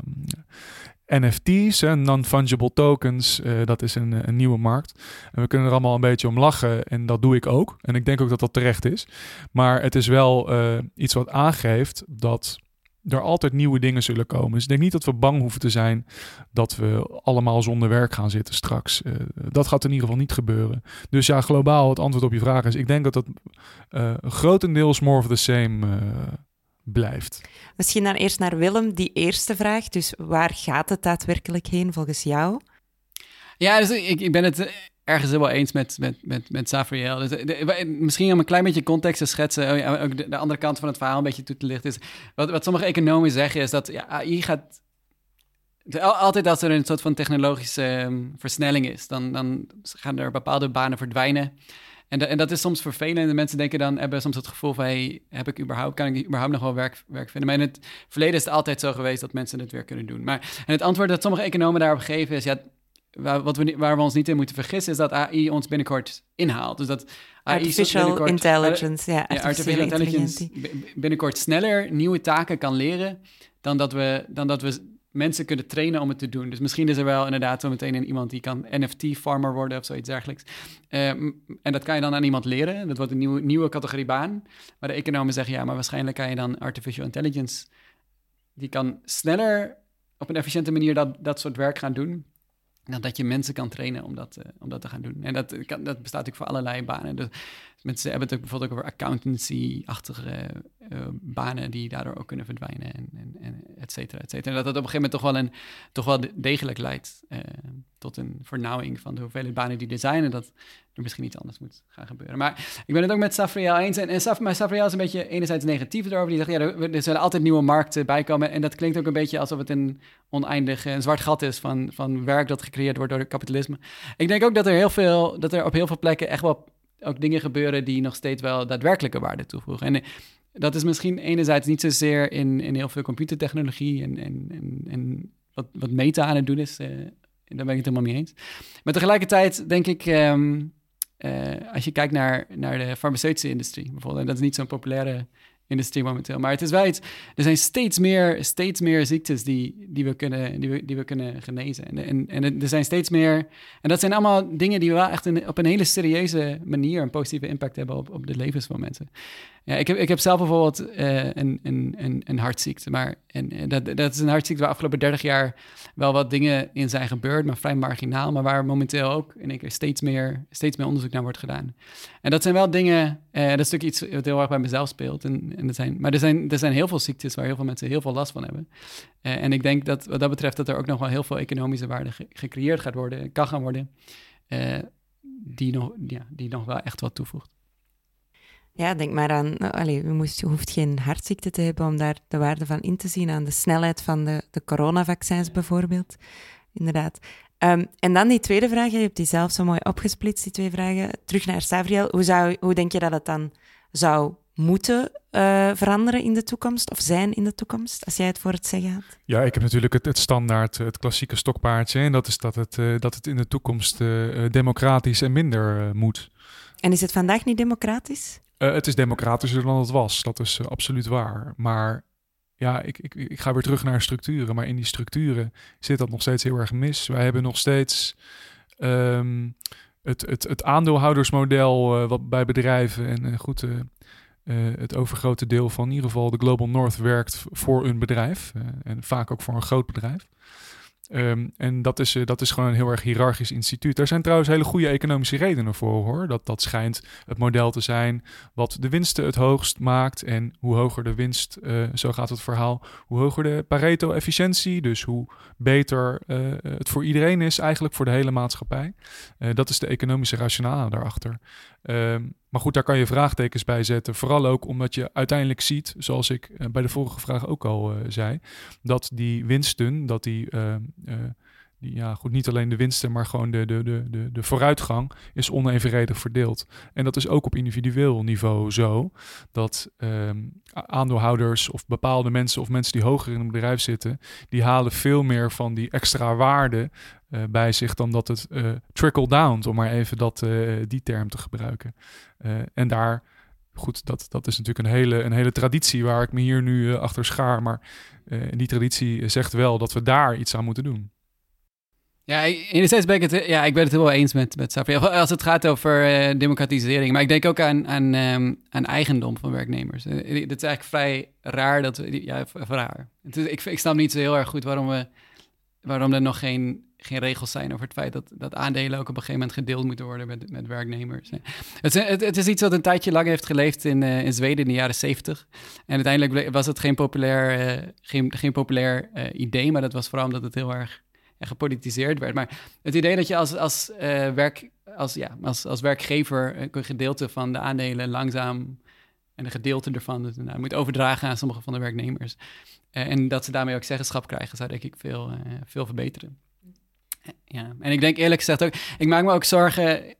[1.11, 5.01] NFT's, non-fungible tokens, uh, dat is een, een, nieuwe markt.
[5.33, 7.77] En we kunnen er allemaal een beetje om lachen en dat doe ik ook.
[7.81, 9.07] En ik denk ook dat dat terecht is.
[9.53, 12.59] Maar het is wel uh, iets wat aangeeft dat
[13.09, 14.53] er altijd nieuwe dingen zullen komen.
[14.53, 16.07] Dus ik denk niet dat we bang hoeven te zijn
[16.53, 19.03] dat we allemaal zonder werk gaan zitten straks.
[19.03, 20.83] Uh, dat gaat in ieder geval niet gebeuren.
[21.11, 23.27] Dus ja, globaal het antwoord op je vraag is: ik denk dat dat
[24.33, 25.87] grotendeels more of the same
[26.93, 27.41] blijft.
[27.76, 29.88] Misschien dan eerst naar Willem, die eerste vraag.
[29.88, 32.61] Dus waar gaat het daadwerkelijk heen volgens jou?
[33.57, 34.70] Ja, dus ik, ik ben het
[35.05, 37.18] ergens wel eens met, met, met, met Safriel.
[37.18, 40.61] Dus de, misschien om een klein beetje context te schetsen, oh ook de, de, andere
[40.61, 41.91] kant van het verhaal een beetje toe te lichten.
[41.91, 41.99] Is,
[42.34, 44.80] wat, wat sommige economen zeggen is dat ja, AI gaat...
[46.01, 50.68] Altijd als er een soort van technologische um, versnelling is, dan, dan gaan er bepaalde
[50.68, 51.59] banen verdwijnen.
[52.11, 53.29] En, en dat is soms vervelend.
[53.29, 54.85] De mensen denken dan, hebben soms het gevoel van...
[54.85, 57.51] Hey, heb ik überhaupt, kan ik überhaupt nog wel werk, werk vinden?
[57.51, 60.25] Maar in het verleden is het altijd zo geweest dat mensen het weer kunnen doen.
[60.25, 62.45] Maar en het antwoord dat sommige economen daarop geven is...
[62.45, 62.61] Ja,
[63.13, 64.93] waar, wat we, waar we ons niet in moeten vergissen...
[64.93, 66.79] is dat AI ons binnenkort inhaalt.
[66.79, 67.05] Dus dat
[67.43, 69.25] AI artificial intelligence, ja.
[69.29, 70.49] Artificial, intelligence
[70.95, 73.19] binnenkort sneller nieuwe taken kan leren...
[73.61, 76.51] dan dat we, dan dat we mensen kunnen trainen om het te doen.
[76.51, 80.09] Dus misschien is er wel inderdaad zo meteen iemand die kan NFT-farmer worden of zoiets
[80.09, 80.43] dergelijks.
[80.89, 81.31] Ehm,
[81.63, 82.89] en dat kan je dan aan iemand leren.
[82.89, 84.43] Dat wordt een nieuwe, nieuwe categorie baan.
[84.79, 87.67] Maar de economen zeggen ja, maar waarschijnlijk kan je dan artificial intelligence.
[88.55, 89.77] Die kan sneller
[90.19, 92.25] op een efficiënte manier dat, dat soort werk gaan doen.
[92.85, 95.23] Dan dat je mensen kan trainen om dat, uh, om dat te gaan doen.
[95.23, 97.17] En dat, dat bestaat natuurlijk voor allerlei banen.
[97.17, 97.27] Dus
[97.83, 100.51] Mensen hebben het bijvoorbeeld ook over accountancy-achtige
[100.93, 104.55] uh, banen die daardoor ook kunnen verdwijnen en, en, en et cetera, et cetera.
[104.55, 105.53] Dat dat op een gegeven moment toch wel, een,
[105.93, 107.39] toch wel degelijk leidt uh,
[107.99, 110.53] tot een vernauwing van de hoeveelheid banen die er zijn en dat
[110.95, 112.39] er misschien iets anders moet gaan gebeuren.
[112.39, 114.99] Maar ik ben het ook met Safriel eens en, en Saf, maar Safriel is een
[114.99, 116.28] beetje enerzijds negatief erover.
[116.28, 119.12] Die zegt, ja, er, er zullen altijd nieuwe markten bijkomen en dat klinkt ook een
[119.12, 120.01] beetje alsof het een
[120.31, 123.78] oneindig, een zwart gat is van, van werk dat gecreëerd wordt door het kapitalisme.
[124.16, 126.64] Ik denk ook dat er heel veel, dat er op heel veel plekken echt wel
[127.01, 129.86] ook dingen gebeuren die nog steeds wel daadwerkelijke waarde toevoegen.
[129.86, 130.09] En eh,
[130.53, 134.48] dat is misschien enerzijds niet zozeer in, in heel veel computertechnologie en, en,
[134.88, 136.80] en, wat, wat Meta aan het doen is.
[136.80, 136.88] Uh,
[137.57, 138.32] daar ben ik het helemaal mee eens.
[138.84, 140.72] Maar tegelijkertijd denk ik, um,
[141.18, 144.66] uh, als je kijkt naar, naar de farmaceutische industrie bijvoorbeeld, en dat is niet zo'n
[144.66, 145.26] populaire
[145.71, 146.39] industrie momenteel.
[146.39, 146.99] Maar het is wel iets.
[147.35, 151.05] Er zijn steeds meer, steeds meer ziektes die, die, we, kunnen, die, we, die we
[151.05, 151.85] kunnen genezen.
[151.85, 153.47] En, en, en er zijn steeds meer.
[153.81, 157.47] En dat zijn allemaal dingen die wel echt op een hele serieuze manier een positieve
[157.47, 159.09] impact hebben op, op de levens van mensen.
[159.65, 162.91] Ja, ik, heb, ik heb zelf bijvoorbeeld uh, een, een, een, een hartziekte.
[162.91, 165.55] Maar en, dat, dat is een hartziekte waar afgelopen 30 jaar
[165.95, 168.33] wel wat dingen in zijn gebeurd, maar vrij marginaal.
[168.33, 171.75] Maar waar momenteel ook in één keer steeds meer, steeds meer onderzoek naar wordt gedaan.
[172.21, 174.89] En dat zijn wel dingen, uh, dat is natuurlijk iets wat heel erg bij mezelf
[174.89, 175.25] speelt.
[175.25, 177.65] En, en er zijn, maar er zijn, er zijn heel veel ziektes waar heel veel
[177.65, 178.69] mensen heel veel last van hebben.
[179.23, 181.39] Uh, en ik denk dat wat dat betreft dat er ook nog wel heel veel
[181.39, 183.91] economische waarde gecreëerd gaat worden, kan gaan worden,
[185.45, 187.60] die, nog, ja, die nog wel echt wat toevoegt.
[188.73, 191.97] Ja, denk maar aan, nou, allez, je, moest, je hoeft geen hartziekte te hebben om
[191.97, 196.16] daar de waarde van in te zien, aan de snelheid van de, de coronavaccins bijvoorbeeld.
[196.73, 197.18] Inderdaad.
[197.59, 200.71] Um, en dan die tweede vraag, je hebt die zelf zo mooi opgesplitst, die twee
[200.71, 201.11] vragen.
[201.25, 203.53] Terug naar Savriel, hoe, zou, hoe denk je dat het dan
[203.93, 208.39] zou moeten uh, veranderen in de toekomst of zijn in de toekomst, als jij het
[208.39, 209.03] voor het zeggen had?
[209.25, 212.01] Ja, ik heb natuurlijk het, het standaard, het klassieke stokpaardje.
[212.01, 215.97] En dat is dat het, uh, dat het in de toekomst uh, democratisch en minder
[215.97, 216.31] moet.
[216.81, 218.41] En is het vandaag niet democratisch?
[218.63, 221.53] Uh, het is democratischer dan het was, dat is uh, absoluut waar.
[221.57, 222.05] Maar
[222.55, 224.55] ja, ik, ik, ik ga weer terug naar structuren.
[224.55, 227.07] Maar in die structuren zit dat nog steeds heel erg mis.
[227.07, 228.17] Wij hebben nog steeds
[228.79, 229.57] um,
[230.03, 233.65] het, het, het aandeelhoudersmodel uh, wat bij bedrijven en goed,
[234.79, 238.53] het overgrote deel van in ieder geval de Global North werkt voor een bedrijf.
[238.83, 240.29] en vaak ook voor een groot bedrijf.
[241.11, 243.99] Ehm, en dat is, dat is gewoon een heel erg hiërarchisch instituut.
[243.99, 246.29] Er zijn trouwens hele goede economische redenen voor hoor.
[246.29, 250.23] Dat, dat schijnt het model te zijn wat de winsten het hoogst maakt.
[250.23, 251.59] En hoe hoger de winst,
[251.95, 254.81] zo gaat het verhaal, hoe hoger de Pareto-efficiëntie.
[254.81, 256.21] Dus hoe beter
[256.63, 258.95] het voor iedereen is, eigenlijk voor de hele maatschappij.
[259.55, 261.39] dat is de economische rationale daarachter.
[261.83, 264.14] Ehm, maar goed, daar kan je vraagtekens bij zetten.
[264.14, 267.92] Vooral ook omdat je uiteindelijk ziet, zoals ik eh, bij de vorige vraag ook al
[267.92, 268.38] uh, zei,
[268.82, 270.74] dat die winsten, dat die, uh,
[271.81, 275.51] ja, goed, niet alleen de winsten, maar gewoon de, de, de, de, de vooruitgang is
[275.51, 276.66] onevenredig verdeeld.
[276.93, 279.11] En dat is ook op individueel niveau zo,
[279.53, 280.39] dat ehm,
[280.72, 285.22] aandeelhouders of bepaalde mensen of mensen die hoger in een bedrijf zitten, die halen veel
[285.22, 286.91] meer van die extra waarde
[287.31, 291.03] uh, bij zich dan dat het uh, trickle down, om maar even dat, uh, die
[291.03, 291.95] term te gebruiken.
[292.74, 293.22] en daar,
[293.74, 296.97] goed, dat, dat is natuurlijk een hele, een hele traditie waar ik me hier nu
[296.97, 297.62] achter schaar.
[297.62, 297.81] Maar
[298.51, 301.11] die traditie zegt wel dat we daar iets aan moeten doen.
[302.31, 304.97] Ja, enerzijds ben ik het, ja, ik ben het wel eens met, met Safri.
[304.97, 307.12] Als het gaat over democratisering.
[307.12, 310.05] Maar ik denk ook aan, aan, um, aan eigendom van werknemers.
[310.05, 312.24] Het is eigenlijk vrij raar dat we...
[312.24, 313.09] Ja, raar.
[313.33, 315.07] Ik, ik snap niet zo heel erg goed waarom we
[315.83, 319.16] waarom er nog geen, geen regels zijn over het feit dat, dat aandelen ook op
[319.16, 321.31] een gegeven moment gedeeld moeten worden met, met werknemers.
[321.81, 324.70] Het, het, is iets wat een tijdje lang heeft geleefd in, uh, in Zweden in
[324.70, 325.47] de jaren zeventig.
[325.87, 330.43] En uiteindelijk was het geen populair, geen, geen populair idee, maar dat was vooral omdat
[330.43, 331.03] het heel erg
[331.47, 332.34] gepolitiseerd werd.
[332.34, 333.91] Maar het idee dat je als, als,
[334.34, 338.78] werk, als, ja, als, als werkgever een gedeelte van de aandelen langzaam
[339.34, 342.36] en een gedeelte ervan dus, nou, moet overdragen aan sommige van de werknemers.
[342.93, 345.32] Uh, en dat ze daarmee ook zeggenschap krijgen, zou denk ik veel,
[345.64, 346.38] veel verbeteren.
[347.22, 350.14] Uh, ja, en ik denk eerlijk gezegd ook, ik maak me ook zorgen,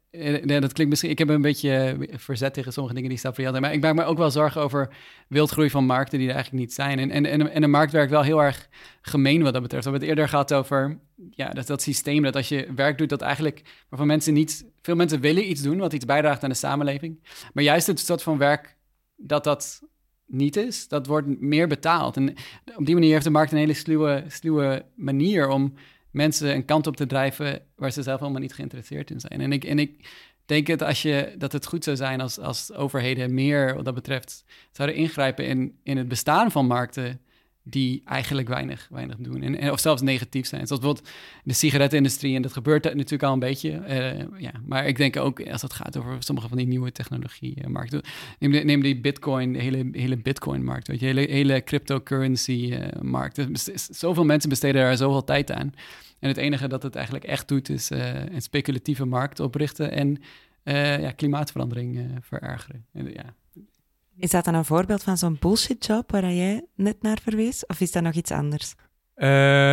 [0.47, 3.73] dat klinkt misschien, ik heb een beetje verzet tegen sommige dingen die staan voor maar
[3.73, 4.89] ik maak me ook wel zorgen over
[5.29, 6.99] wildgroei van markten die er eigenlijk niet zijn.
[6.99, 8.69] En, en, en, en de markt werkt wel heel erg
[9.01, 9.85] gemeen wat dat betreft.
[9.85, 10.99] We hebben het eerder gehad over
[11.31, 14.97] ja, dat, dat systeem, dat als je werk doet dat eigenlijk, waarvan mensen niet, veel
[14.97, 18.39] mensen willen iets doen wat iets bijdraagt aan de samenleving, maar juist het soort van
[18.39, 18.77] werk
[19.17, 19.83] dat dat
[20.27, 22.17] niet is, dat wordt meer betaald.
[22.17, 22.35] En
[22.77, 25.75] op die manier heeft de markt een hele sluwe, sluwe manier om
[26.11, 29.41] mensen een kant op te drijven waar ze zelf helemaal niet geïnteresseerd in zijn.
[29.41, 30.09] En ik, en ik
[30.47, 33.95] denk dat, als je, dat het goed zou zijn als, als overheden meer wat dat
[33.95, 37.21] betreft zouden ingrijpen in, in het bestaan van markten
[37.63, 39.43] die eigenlijk weinig, weinig doen.
[39.43, 40.67] En, of zelfs negatief zijn.
[40.67, 42.37] Zoals bijvoorbeeld de sigarettenindustrie.
[42.37, 43.71] En dat gebeurt natuurlijk al een beetje.
[43.71, 44.53] Uh, ja.
[44.67, 48.03] Maar ik denk ook als het gaat over sommige van die nieuwe technologie-markten.
[48.39, 50.87] Neem, neem, die bitcoin, de hele, hele bitcoin-markt.
[50.87, 53.39] Weet hele, hele cryptocurrency-markt.
[53.39, 55.73] Uh, zoveel mensen besteden daar zoveel tijd aan.
[56.19, 60.19] En het enige dat het eigenlijk echt doet, is een speculatieve markt oprichten en
[61.01, 62.87] ja, klimaatverandering verergeren.
[62.93, 63.35] En, ja,
[64.21, 67.67] is dat dan een voorbeeld van zo'n bullshit job waar jij net naar verwees?
[67.67, 68.75] Of is dat nog iets anders?
[69.17, 69.27] Uh,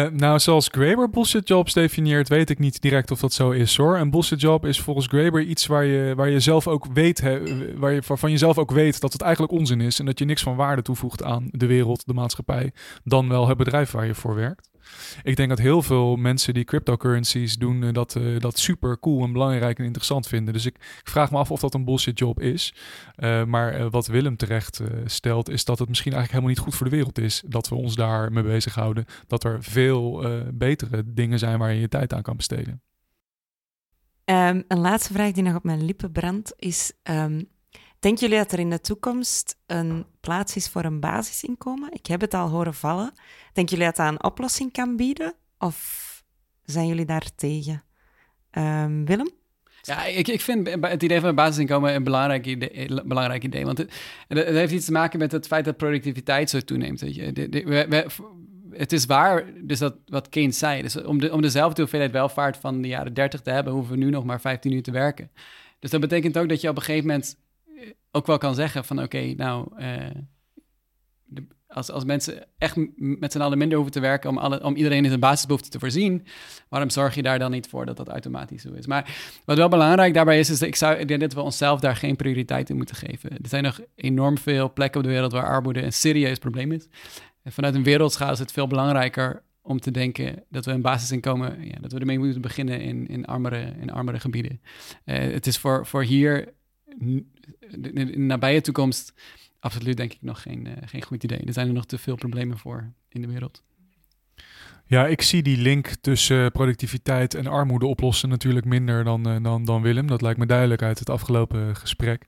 [0.08, 3.98] nou, zoals Graeber bullshit jobs definieert, weet ik niet direct of dat zo is hoor.
[3.98, 7.22] Een bullshit job is volgens Graeber iets waar je, waar je zelf ook weet,
[7.76, 10.26] waar je, waarvan je zelf ook weet dat het eigenlijk onzin is en dat je
[10.26, 12.72] niks van waarde toevoegt aan de wereld, de maatschappij,
[13.04, 14.70] dan wel het bedrijf waar je voor werkt.
[15.24, 19.24] Ik denk dat heel veel mensen die cryptocurrencies doen, eh, dat, uh, dat super cool
[19.24, 20.54] en belangrijk en interessant vinden.
[20.54, 22.74] Dus ik, vraag me af of dat een bullshit job is.
[23.18, 26.90] Uh, maar wat Willem terecht stelt, is dat het misschien eigenlijk helemaal niet goed voor
[26.90, 29.06] de wereld is dat we ons daar mee bezighouden.
[29.28, 32.82] Dat er veel betere dingen zijn waar je je tijd aan kan besteden.
[34.30, 37.50] Um, een laatste vraag die nog op mijn lippen brandt is: um,
[38.08, 41.92] Denken jullie dat er in de toekomst een plaats is voor een basisinkomen?
[41.92, 43.12] Ik heb het al horen vallen.
[43.54, 45.34] Denken jullie dat dat een oplossing kan bieden?
[45.58, 46.24] Of
[46.64, 47.84] zijn jullie daar tegen?
[48.52, 49.30] Um, Willem?
[49.82, 53.04] Ja, ik, ik vind het idee van een basisinkomen een belangrijk idee.
[53.06, 53.94] Belangrijk idee want het,
[54.28, 57.02] het, heeft iets te maken met het feit dat productiviteit zo toeneemt.
[57.02, 57.24] Weet je.
[58.72, 60.82] Het is waar, dus dat wat Keynes zei.
[60.82, 64.04] Dus om, de, om dezelfde hoeveelheid welvaart van de jaren 30 te hebben, hoeven we
[64.04, 65.32] nu nog maar 15 uur te werken.
[65.80, 67.38] Dus dat betekent ook dat je op een gegeven moment
[68.18, 69.68] ook wel kan zeggen van oké, nou,
[71.26, 74.76] de, als, als mensen echt met z'n allen minder hoeven te werken om, alle, om
[74.76, 76.26] iedereen in zijn basisbehoeften te voorzien,
[76.70, 78.88] waarom zorg je daar dan niet voor dat dat automatisch zo is?
[78.88, 79.16] Maar
[79.46, 81.96] wat wel belangrijk daarbij is, is dat ik, zou, ik denk dat we onszelf daar
[81.96, 83.30] geen prioriteit in moeten geven.
[83.30, 86.88] Er zijn nog enorm veel plekken op de wereld waar armoede een serieus probleem is.
[87.44, 91.66] En vanuit een wereldschaal is het veel belangrijker om te denken dat we een basisinkomen,
[91.66, 94.62] ja, dat we ermee moeten beginnen in, in, armere, in armere gebieden.
[95.06, 96.54] Uh, het is voor, voor hier
[96.98, 97.28] in
[97.94, 99.14] de nabije toekomst
[99.60, 101.40] absoluut denk ik nog geen, uh, geen goed idee.
[101.40, 103.64] Er zijn er nog te veel problemen voor in de wereld.
[104.86, 109.66] Ja, ik zie die link tussen productiviteit en armoede oplossen natuurlijk minder dan, uh, dan,
[109.66, 110.08] dan Willem.
[110.08, 112.26] Dat lijkt me duidelijk uit het afgelopen gesprek.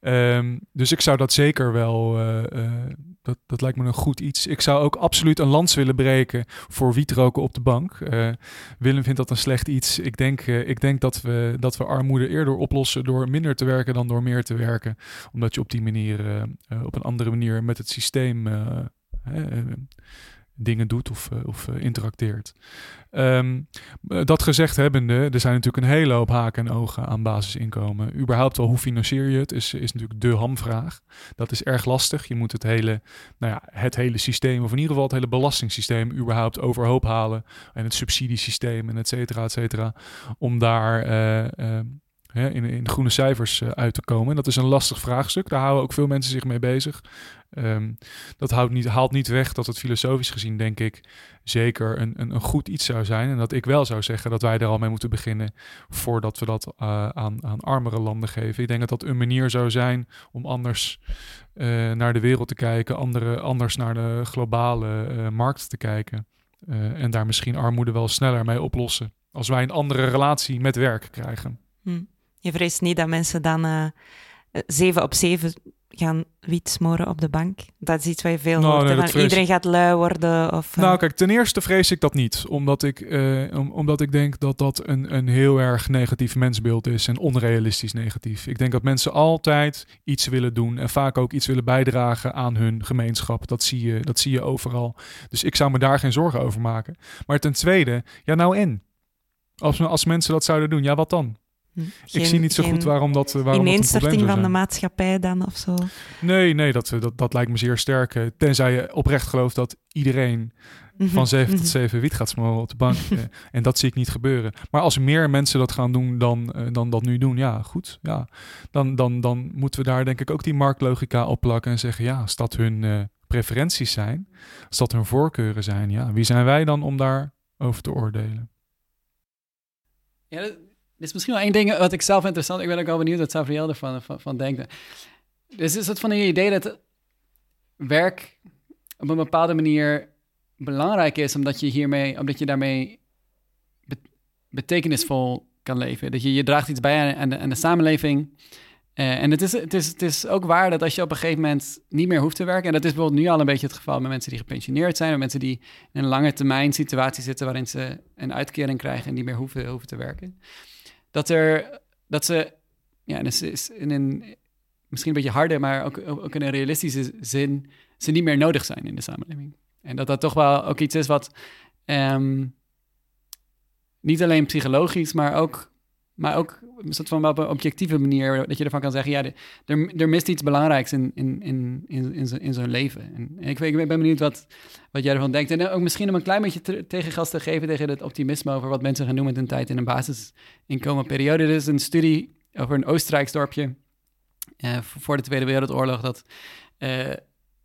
[0.00, 2.42] Um, dus ik zou dat zeker wel uh,
[3.22, 4.46] dat, dat lijkt me een goed iets.
[4.46, 7.98] Ik zou ook absoluut een lans willen breken voor wietroken op de bank.
[8.00, 8.30] Uh,
[8.78, 9.98] Willem vindt dat een slecht iets.
[9.98, 13.64] Ik denk, uh, ik denk dat, we, dat we armoede eerder oplossen door minder te
[13.64, 14.96] werken dan door meer te werken.
[15.32, 16.26] Omdat je op die manier,
[16.68, 18.48] uh, op een andere manier met het systeem
[20.62, 22.52] dingen doet of, of interacteert.
[23.10, 23.68] Um,
[24.02, 28.20] dat gezegd hebbende, er zijn natuurlijk een hele hoop haken en ogen aan basisinkomen.
[28.20, 31.00] Überhaupt al, hoe financier je het, is, is natuurlijk de hamvraag.
[31.36, 32.26] Dat is erg lastig.
[32.26, 33.02] Je moet het hele,
[33.38, 37.44] nou ja, het hele systeem, of in ieder geval het hele belastingssysteem, überhaupt overhoop halen.
[37.72, 39.94] En het subsidiesysteem en et cetera, et cetera.
[40.38, 41.04] Om daar...
[42.32, 44.36] in, in groene cijfers uit te komen.
[44.36, 45.48] dat is een lastig vraagstuk.
[45.48, 47.00] Daar houden ook veel mensen zich mee bezig.
[47.58, 47.98] Um,
[48.36, 51.00] dat houdt niet, haalt niet weg dat het filosofisch gezien, denk ik,
[51.44, 53.30] zeker een, een, een, goed iets zou zijn.
[53.30, 55.52] En dat ik wel zou zeggen dat wij er al mee moeten beginnen
[55.88, 58.62] voordat we dat uh, aan, aan armere landen geven.
[58.62, 61.00] Ik denk dat dat een manier zou zijn om anders
[61.54, 66.26] uh, naar de wereld te kijken, andere, anders naar de globale markt te kijken.
[66.94, 69.12] en daar misschien armoede wel sneller mee oplossen.
[69.32, 71.60] Als wij een andere relatie met werk krijgen.
[71.82, 72.00] Hm.
[72.40, 73.92] Je vreest niet dat mensen dan
[74.66, 75.52] zeven op zeven
[76.00, 77.58] gaan wiet smoren op de bank?
[77.78, 79.14] Dat is iets waar je veel nou, hoort.
[79.14, 80.52] Iedereen gaat lui worden?
[80.52, 82.44] Of, Nou, kijk, ten eerste vrees ik dat niet.
[82.48, 86.86] Omdat ik, uh, om, omdat ik denk dat dat een, een heel erg negatief mensbeeld
[86.86, 88.46] is en onrealistisch negatief.
[88.46, 92.56] Ik denk dat mensen altijd iets willen doen en vaak ook iets willen bijdragen aan
[92.56, 93.46] hun gemeenschap.
[93.46, 94.96] Dat zie je, dat zie je overal.
[95.28, 96.96] Dus ik zou me daar geen zorgen over maken.
[97.26, 98.82] Maar ten tweede, ja nou en?
[99.56, 101.36] Als, als mensen dat zouden doen, ja wat dan?
[102.10, 105.56] Ik zie niet zo goed waarom dat, eh, waarom ineenstorting van de maatschappij dan of
[105.56, 105.74] zo.
[106.20, 108.14] Nee, nee, dat, dat, dat lijkt me zeer sterk.
[108.14, 110.52] Eh, tenzij je oprecht gelooft dat iedereen
[110.96, 112.00] mhm, van 7 tot 7 mhm.
[112.00, 112.96] wiet gaat smoren op de bank.
[113.10, 113.18] Eh,
[113.50, 114.52] en dat zie ik niet gebeuren.
[114.70, 117.98] Maar als meer mensen dat gaan doen dan, dan dat nu doen, ja, goed.
[118.02, 118.28] Ja.
[118.70, 122.04] Dan, dan, dan moeten we daar denk ik ook die marktlogica op plakken en zeggen,
[122.04, 124.28] ja, als dat hun preferenties zijn,
[124.68, 128.50] als dat hun voorkeuren zijn, ja, wie zijn wij dan om daar over te oordelen?
[130.28, 130.50] Ja,
[131.00, 132.60] dit is misschien wel één ding wat ik zelf interessant...
[132.60, 134.74] Ik ben ook wel benieuwd wat Savriel ervan van, van denkt.
[135.56, 136.78] Dus is het van een idee dat
[137.76, 138.38] werk
[138.98, 140.08] op een bepaalde manier
[140.56, 141.34] belangrijk is...
[141.34, 143.00] omdat je, hiermee, omdat je daarmee
[144.48, 146.10] betekenisvol kan leven.
[146.10, 148.38] Dat je, je draagt iets bij aan, de, aan de samenleving...
[148.94, 151.16] Uh, en het is, het, is, het is ook waar dat als je op een
[151.16, 153.66] gegeven moment niet meer hoeft te werken, en dat is bijvoorbeeld nu al een beetje
[153.66, 155.60] het geval met mensen die gepensioneerd zijn, of mensen die
[155.92, 159.68] in een lange termijn situatie zitten waarin ze een uitkering krijgen en niet meer hoeven,
[159.68, 160.40] hoeven te werken
[161.10, 162.52] dat, er, dat ze,
[163.04, 164.36] ja, dus is in een
[164.90, 168.64] misschien een beetje harder, maar ook, ook in een realistische zin, ze niet meer nodig
[168.64, 169.56] zijn in de samenleving.
[169.82, 171.34] En dat dat toch wel ook iets is wat
[171.84, 172.54] um,
[174.00, 175.69] niet alleen psychologisch, maar ook,
[176.20, 179.24] maar ook een soort van op een objectieve manier, dat je ervan kan zeggen, ja,
[179.64, 183.14] er, er mist iets belangrijks in, in, in, in, in, zo'n leven.
[183.14, 184.46] En, ik, ik ben benieuwd wat,
[184.90, 185.50] wat jij ervan denkt.
[185.50, 188.82] En ook misschien om een klein beetje tegengas te geven tegen het optimisme over wat
[188.82, 191.42] mensen gaan doen met hun tijd in een basisinkomenperiode.
[191.42, 193.74] Er is een studie over een Oostenrijks dorpje
[194.64, 196.24] uh, voor de Tweede Wereldoorlog, dat,
[196.78, 197.12] uh,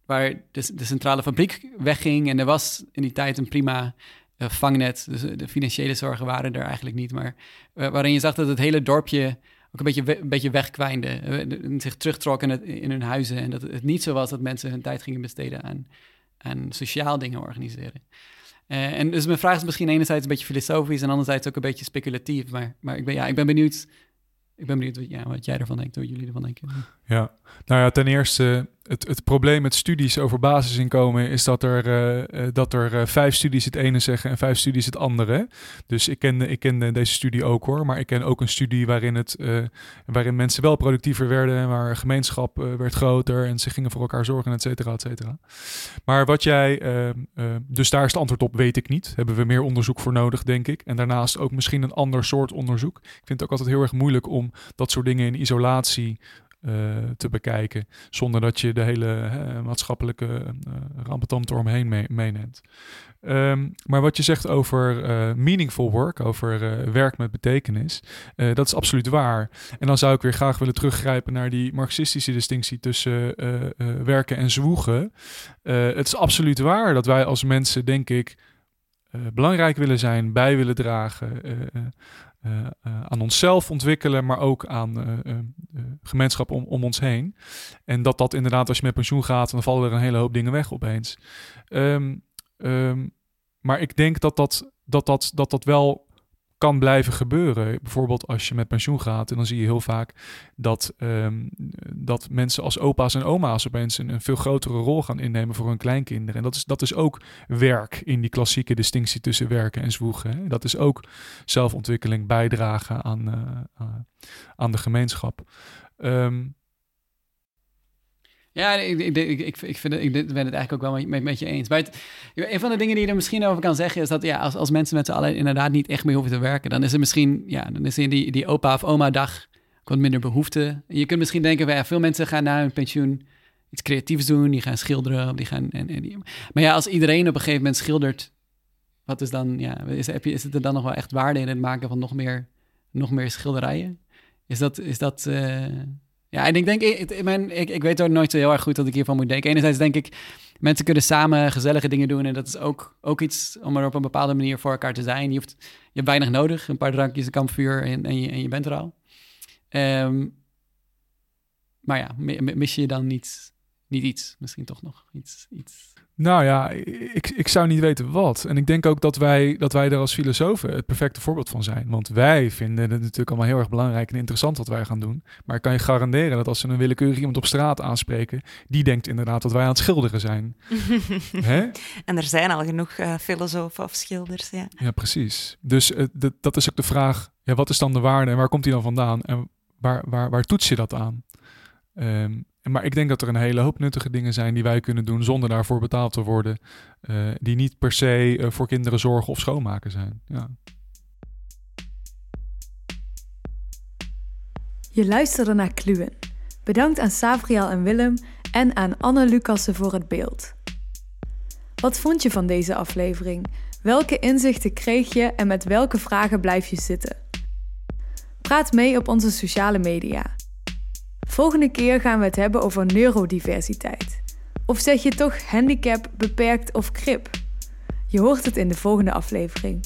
[0.05, 3.95] waar de, de centrale fabriek wegging en er was in die tijd een prima
[4.37, 5.05] uh, vangnet.
[5.09, 7.11] Dus de financiële zorgen waren er eigenlijk niet.
[7.11, 7.35] Maar
[7.73, 9.37] waarin je zag dat het hele dorpje
[9.71, 11.45] ook een beetje, een beetje wegkwijnde.
[11.77, 13.37] Zich terugtrok in, hun huizen.
[13.37, 15.87] En dat het niet zo was dat mensen hun tijd gingen besteden aan
[16.37, 18.01] en sociaal dingen organiseren.
[18.67, 21.85] En dus mijn vraag is misschien enerzijds een beetje filosofisch en anderzijds ook een beetje
[21.85, 22.51] speculatief.
[22.51, 23.85] Maar, maar ik, ben, ja, ik ben benieuwd
[24.55, 26.69] ik ben benieuwd wat, ja, wat jij ervan denkt, wat jullie ervan denken.
[27.05, 27.31] Ja,
[27.65, 31.87] nou ja, ten eerste, het, het probleem met studies over basisinkomen is dat er,
[32.33, 35.47] uh, dat er uh, vijf studies het ene zeggen en vijf studies het andere.
[35.87, 38.85] Dus ik ken, ik ken deze studie ook hoor, maar ik ken ook een studie
[38.85, 39.37] waarin, het,
[40.05, 44.51] waarin mensen wel productiever werden, waar gemeenschap werd groter en ze gingen voor elkaar zorgen,
[44.51, 45.37] et cetera, et cetera.
[46.05, 46.81] Maar wat jij,
[47.67, 49.13] dus daar is het antwoord op, weet ik niet.
[49.15, 50.81] Hebben we meer onderzoek voor nodig, denk ik.
[50.81, 52.97] En daarnaast ook misschien een ander soort onderzoek.
[52.97, 56.19] Ik vind het ook altijd heel erg moeilijk om dat soort dingen in isolatie
[56.67, 56.73] uh,
[57.17, 57.87] te bekijken.
[58.09, 59.31] Zonder dat je de hele
[59.63, 62.61] maatschappelijke uh, rampetant eromheen mee, meeneemt.
[63.21, 64.95] Um, maar wat je zegt over
[65.37, 66.59] meaningful work, over
[66.91, 68.03] werk met betekenis,
[68.35, 69.49] dat is absoluut waar.
[69.79, 73.35] En dan zou ik weer graag willen teruggrijpen naar die marxistische distinctie tussen
[74.03, 75.13] werken en zwoegen.
[75.61, 78.37] het is absoluut waar dat wij als mensen, denk ik,
[79.33, 81.41] belangrijk willen zijn, bij willen dragen,
[82.45, 82.51] uh,
[82.87, 85.33] uh, aan onszelf ontwikkelen, maar ook aan uh,
[86.03, 87.35] gemeenschap om, om ons heen.
[87.85, 90.33] En dat dat inderdaad, als je met pensioen gaat, dan vallen er een hele hoop
[90.33, 91.17] dingen weg opeens.
[91.69, 92.23] Um,
[92.57, 93.13] um,
[93.59, 96.04] maar ik denk dat dat, dat, dat, dat, dat wel
[96.57, 97.79] kan blijven gebeuren.
[97.81, 100.13] Bijvoorbeeld als je met pensioen gaat en dan zie je heel vaak
[100.55, 101.47] dat, ehm,
[101.95, 105.67] dat mensen als opa's en oma's opeens een, een, veel grotere rol gaan innemen voor
[105.67, 106.35] hun kleinkinderen.
[106.35, 110.47] En dat is, dat is ook werk in die klassieke distinctie tussen werken en zwoegen.
[110.47, 111.03] Dat is ook
[111.45, 113.87] zelfontwikkeling, bijdragen aan, uh,
[114.55, 115.51] aan de gemeenschap.
[115.97, 116.55] Um,
[118.55, 121.45] ja, ik, ik, ik, ik, vind het, ik ben het eigenlijk ook wel met, je
[121.45, 121.69] eens.
[121.69, 121.83] Maar
[122.35, 124.55] een van de dingen die je er misschien over kan zeggen is dat ja, als,
[124.55, 126.99] als mensen met z'n allen inderdaad niet echt meer hoeven te werken, dan is er
[126.99, 129.47] misschien, ja, dan is in die, die opa of oma dag
[129.83, 130.81] wat minder behoefte.
[130.87, 133.21] Je kunt misschien denken, ja, veel mensen gaan na hun pensioen
[133.69, 135.69] iets creatiefs doen, die gaan schilderen, die gaan.
[135.69, 136.17] En, en die,
[136.53, 138.31] maar ja, als iedereen op een gegeven moment schildert,
[139.05, 141.39] wat is dan, ja, is, heb je, is het er dan nog wel echt waarde
[141.39, 142.47] in het maken van nog meer,
[142.91, 143.99] nog meer schilderijen?
[144.47, 145.65] Is dat, is dat, uh,
[146.35, 148.87] ja, ik denk, ik, mijn, ik, ik weet ook nooit zo heel erg goed wat
[148.87, 149.49] ik hiervan moet denken.
[149.49, 150.15] Enerzijds denk ik,
[150.59, 152.25] mensen kunnen samen gezellige dingen doen.
[152.25, 155.01] En dat is ook, ook iets om er op een bepaalde manier voor elkaar te
[155.01, 155.31] zijn.
[155.31, 156.67] Je, hoeft, je hebt weinig nodig.
[156.67, 158.95] Een paar drankjes, een kampvuur en, en, je, en je bent er al.
[159.69, 160.35] Um,
[161.79, 162.15] maar ja,
[162.55, 163.53] mis je dan niet,
[163.87, 164.35] niet iets?
[164.39, 168.43] Misschien toch nog iets, iets nou ja, ik, ik zou niet weten wat.
[168.43, 171.63] En ik denk ook dat wij, dat wij er als filosofen het perfecte voorbeeld van
[171.63, 171.89] zijn.
[171.89, 175.23] Want wij vinden het natuurlijk allemaal heel erg belangrijk en interessant wat wij gaan doen.
[175.45, 178.83] Maar ik kan je garanderen dat als ze een willekeurig iemand op straat aanspreken, die
[178.83, 180.55] denkt inderdaad dat wij aan het schilderen zijn.
[181.51, 181.67] Hè?
[182.05, 184.67] En er zijn al genoeg uh, filosofen of schilders, ja.
[184.69, 185.57] Ja, precies.
[185.61, 186.05] Dus uh,
[186.41, 188.73] dat is ook de vraag, ja, wat is dan de waarde en waar komt die
[188.73, 189.21] dan vandaan?
[189.21, 191.23] En waar, waar, waar toets je dat aan?
[191.95, 195.05] Um, maar ik denk dat er een hele hoop nuttige dingen zijn die wij kunnen
[195.05, 196.59] doen zonder daarvoor betaald te worden.
[197.01, 200.21] Uh, die niet per se uh, voor kinderen zorgen of schoonmaken zijn.
[200.25, 200.49] Ja.
[204.91, 206.13] Je luisterde naar Kluwen.
[206.63, 208.17] Bedankt aan Savriel en Willem
[208.51, 210.53] en aan Anne Lucassen voor het beeld.
[211.75, 213.45] Wat vond je van deze aflevering?
[213.81, 217.17] Welke inzichten kreeg je en met welke vragen blijf je zitten?
[218.41, 220.34] Praat mee op onze sociale media.
[221.25, 224.23] Volgende keer gaan we het hebben over neurodiversiteit.
[224.65, 227.29] Of zeg je toch handicap, beperkt of krip?
[228.07, 229.85] Je hoort het in de volgende aflevering.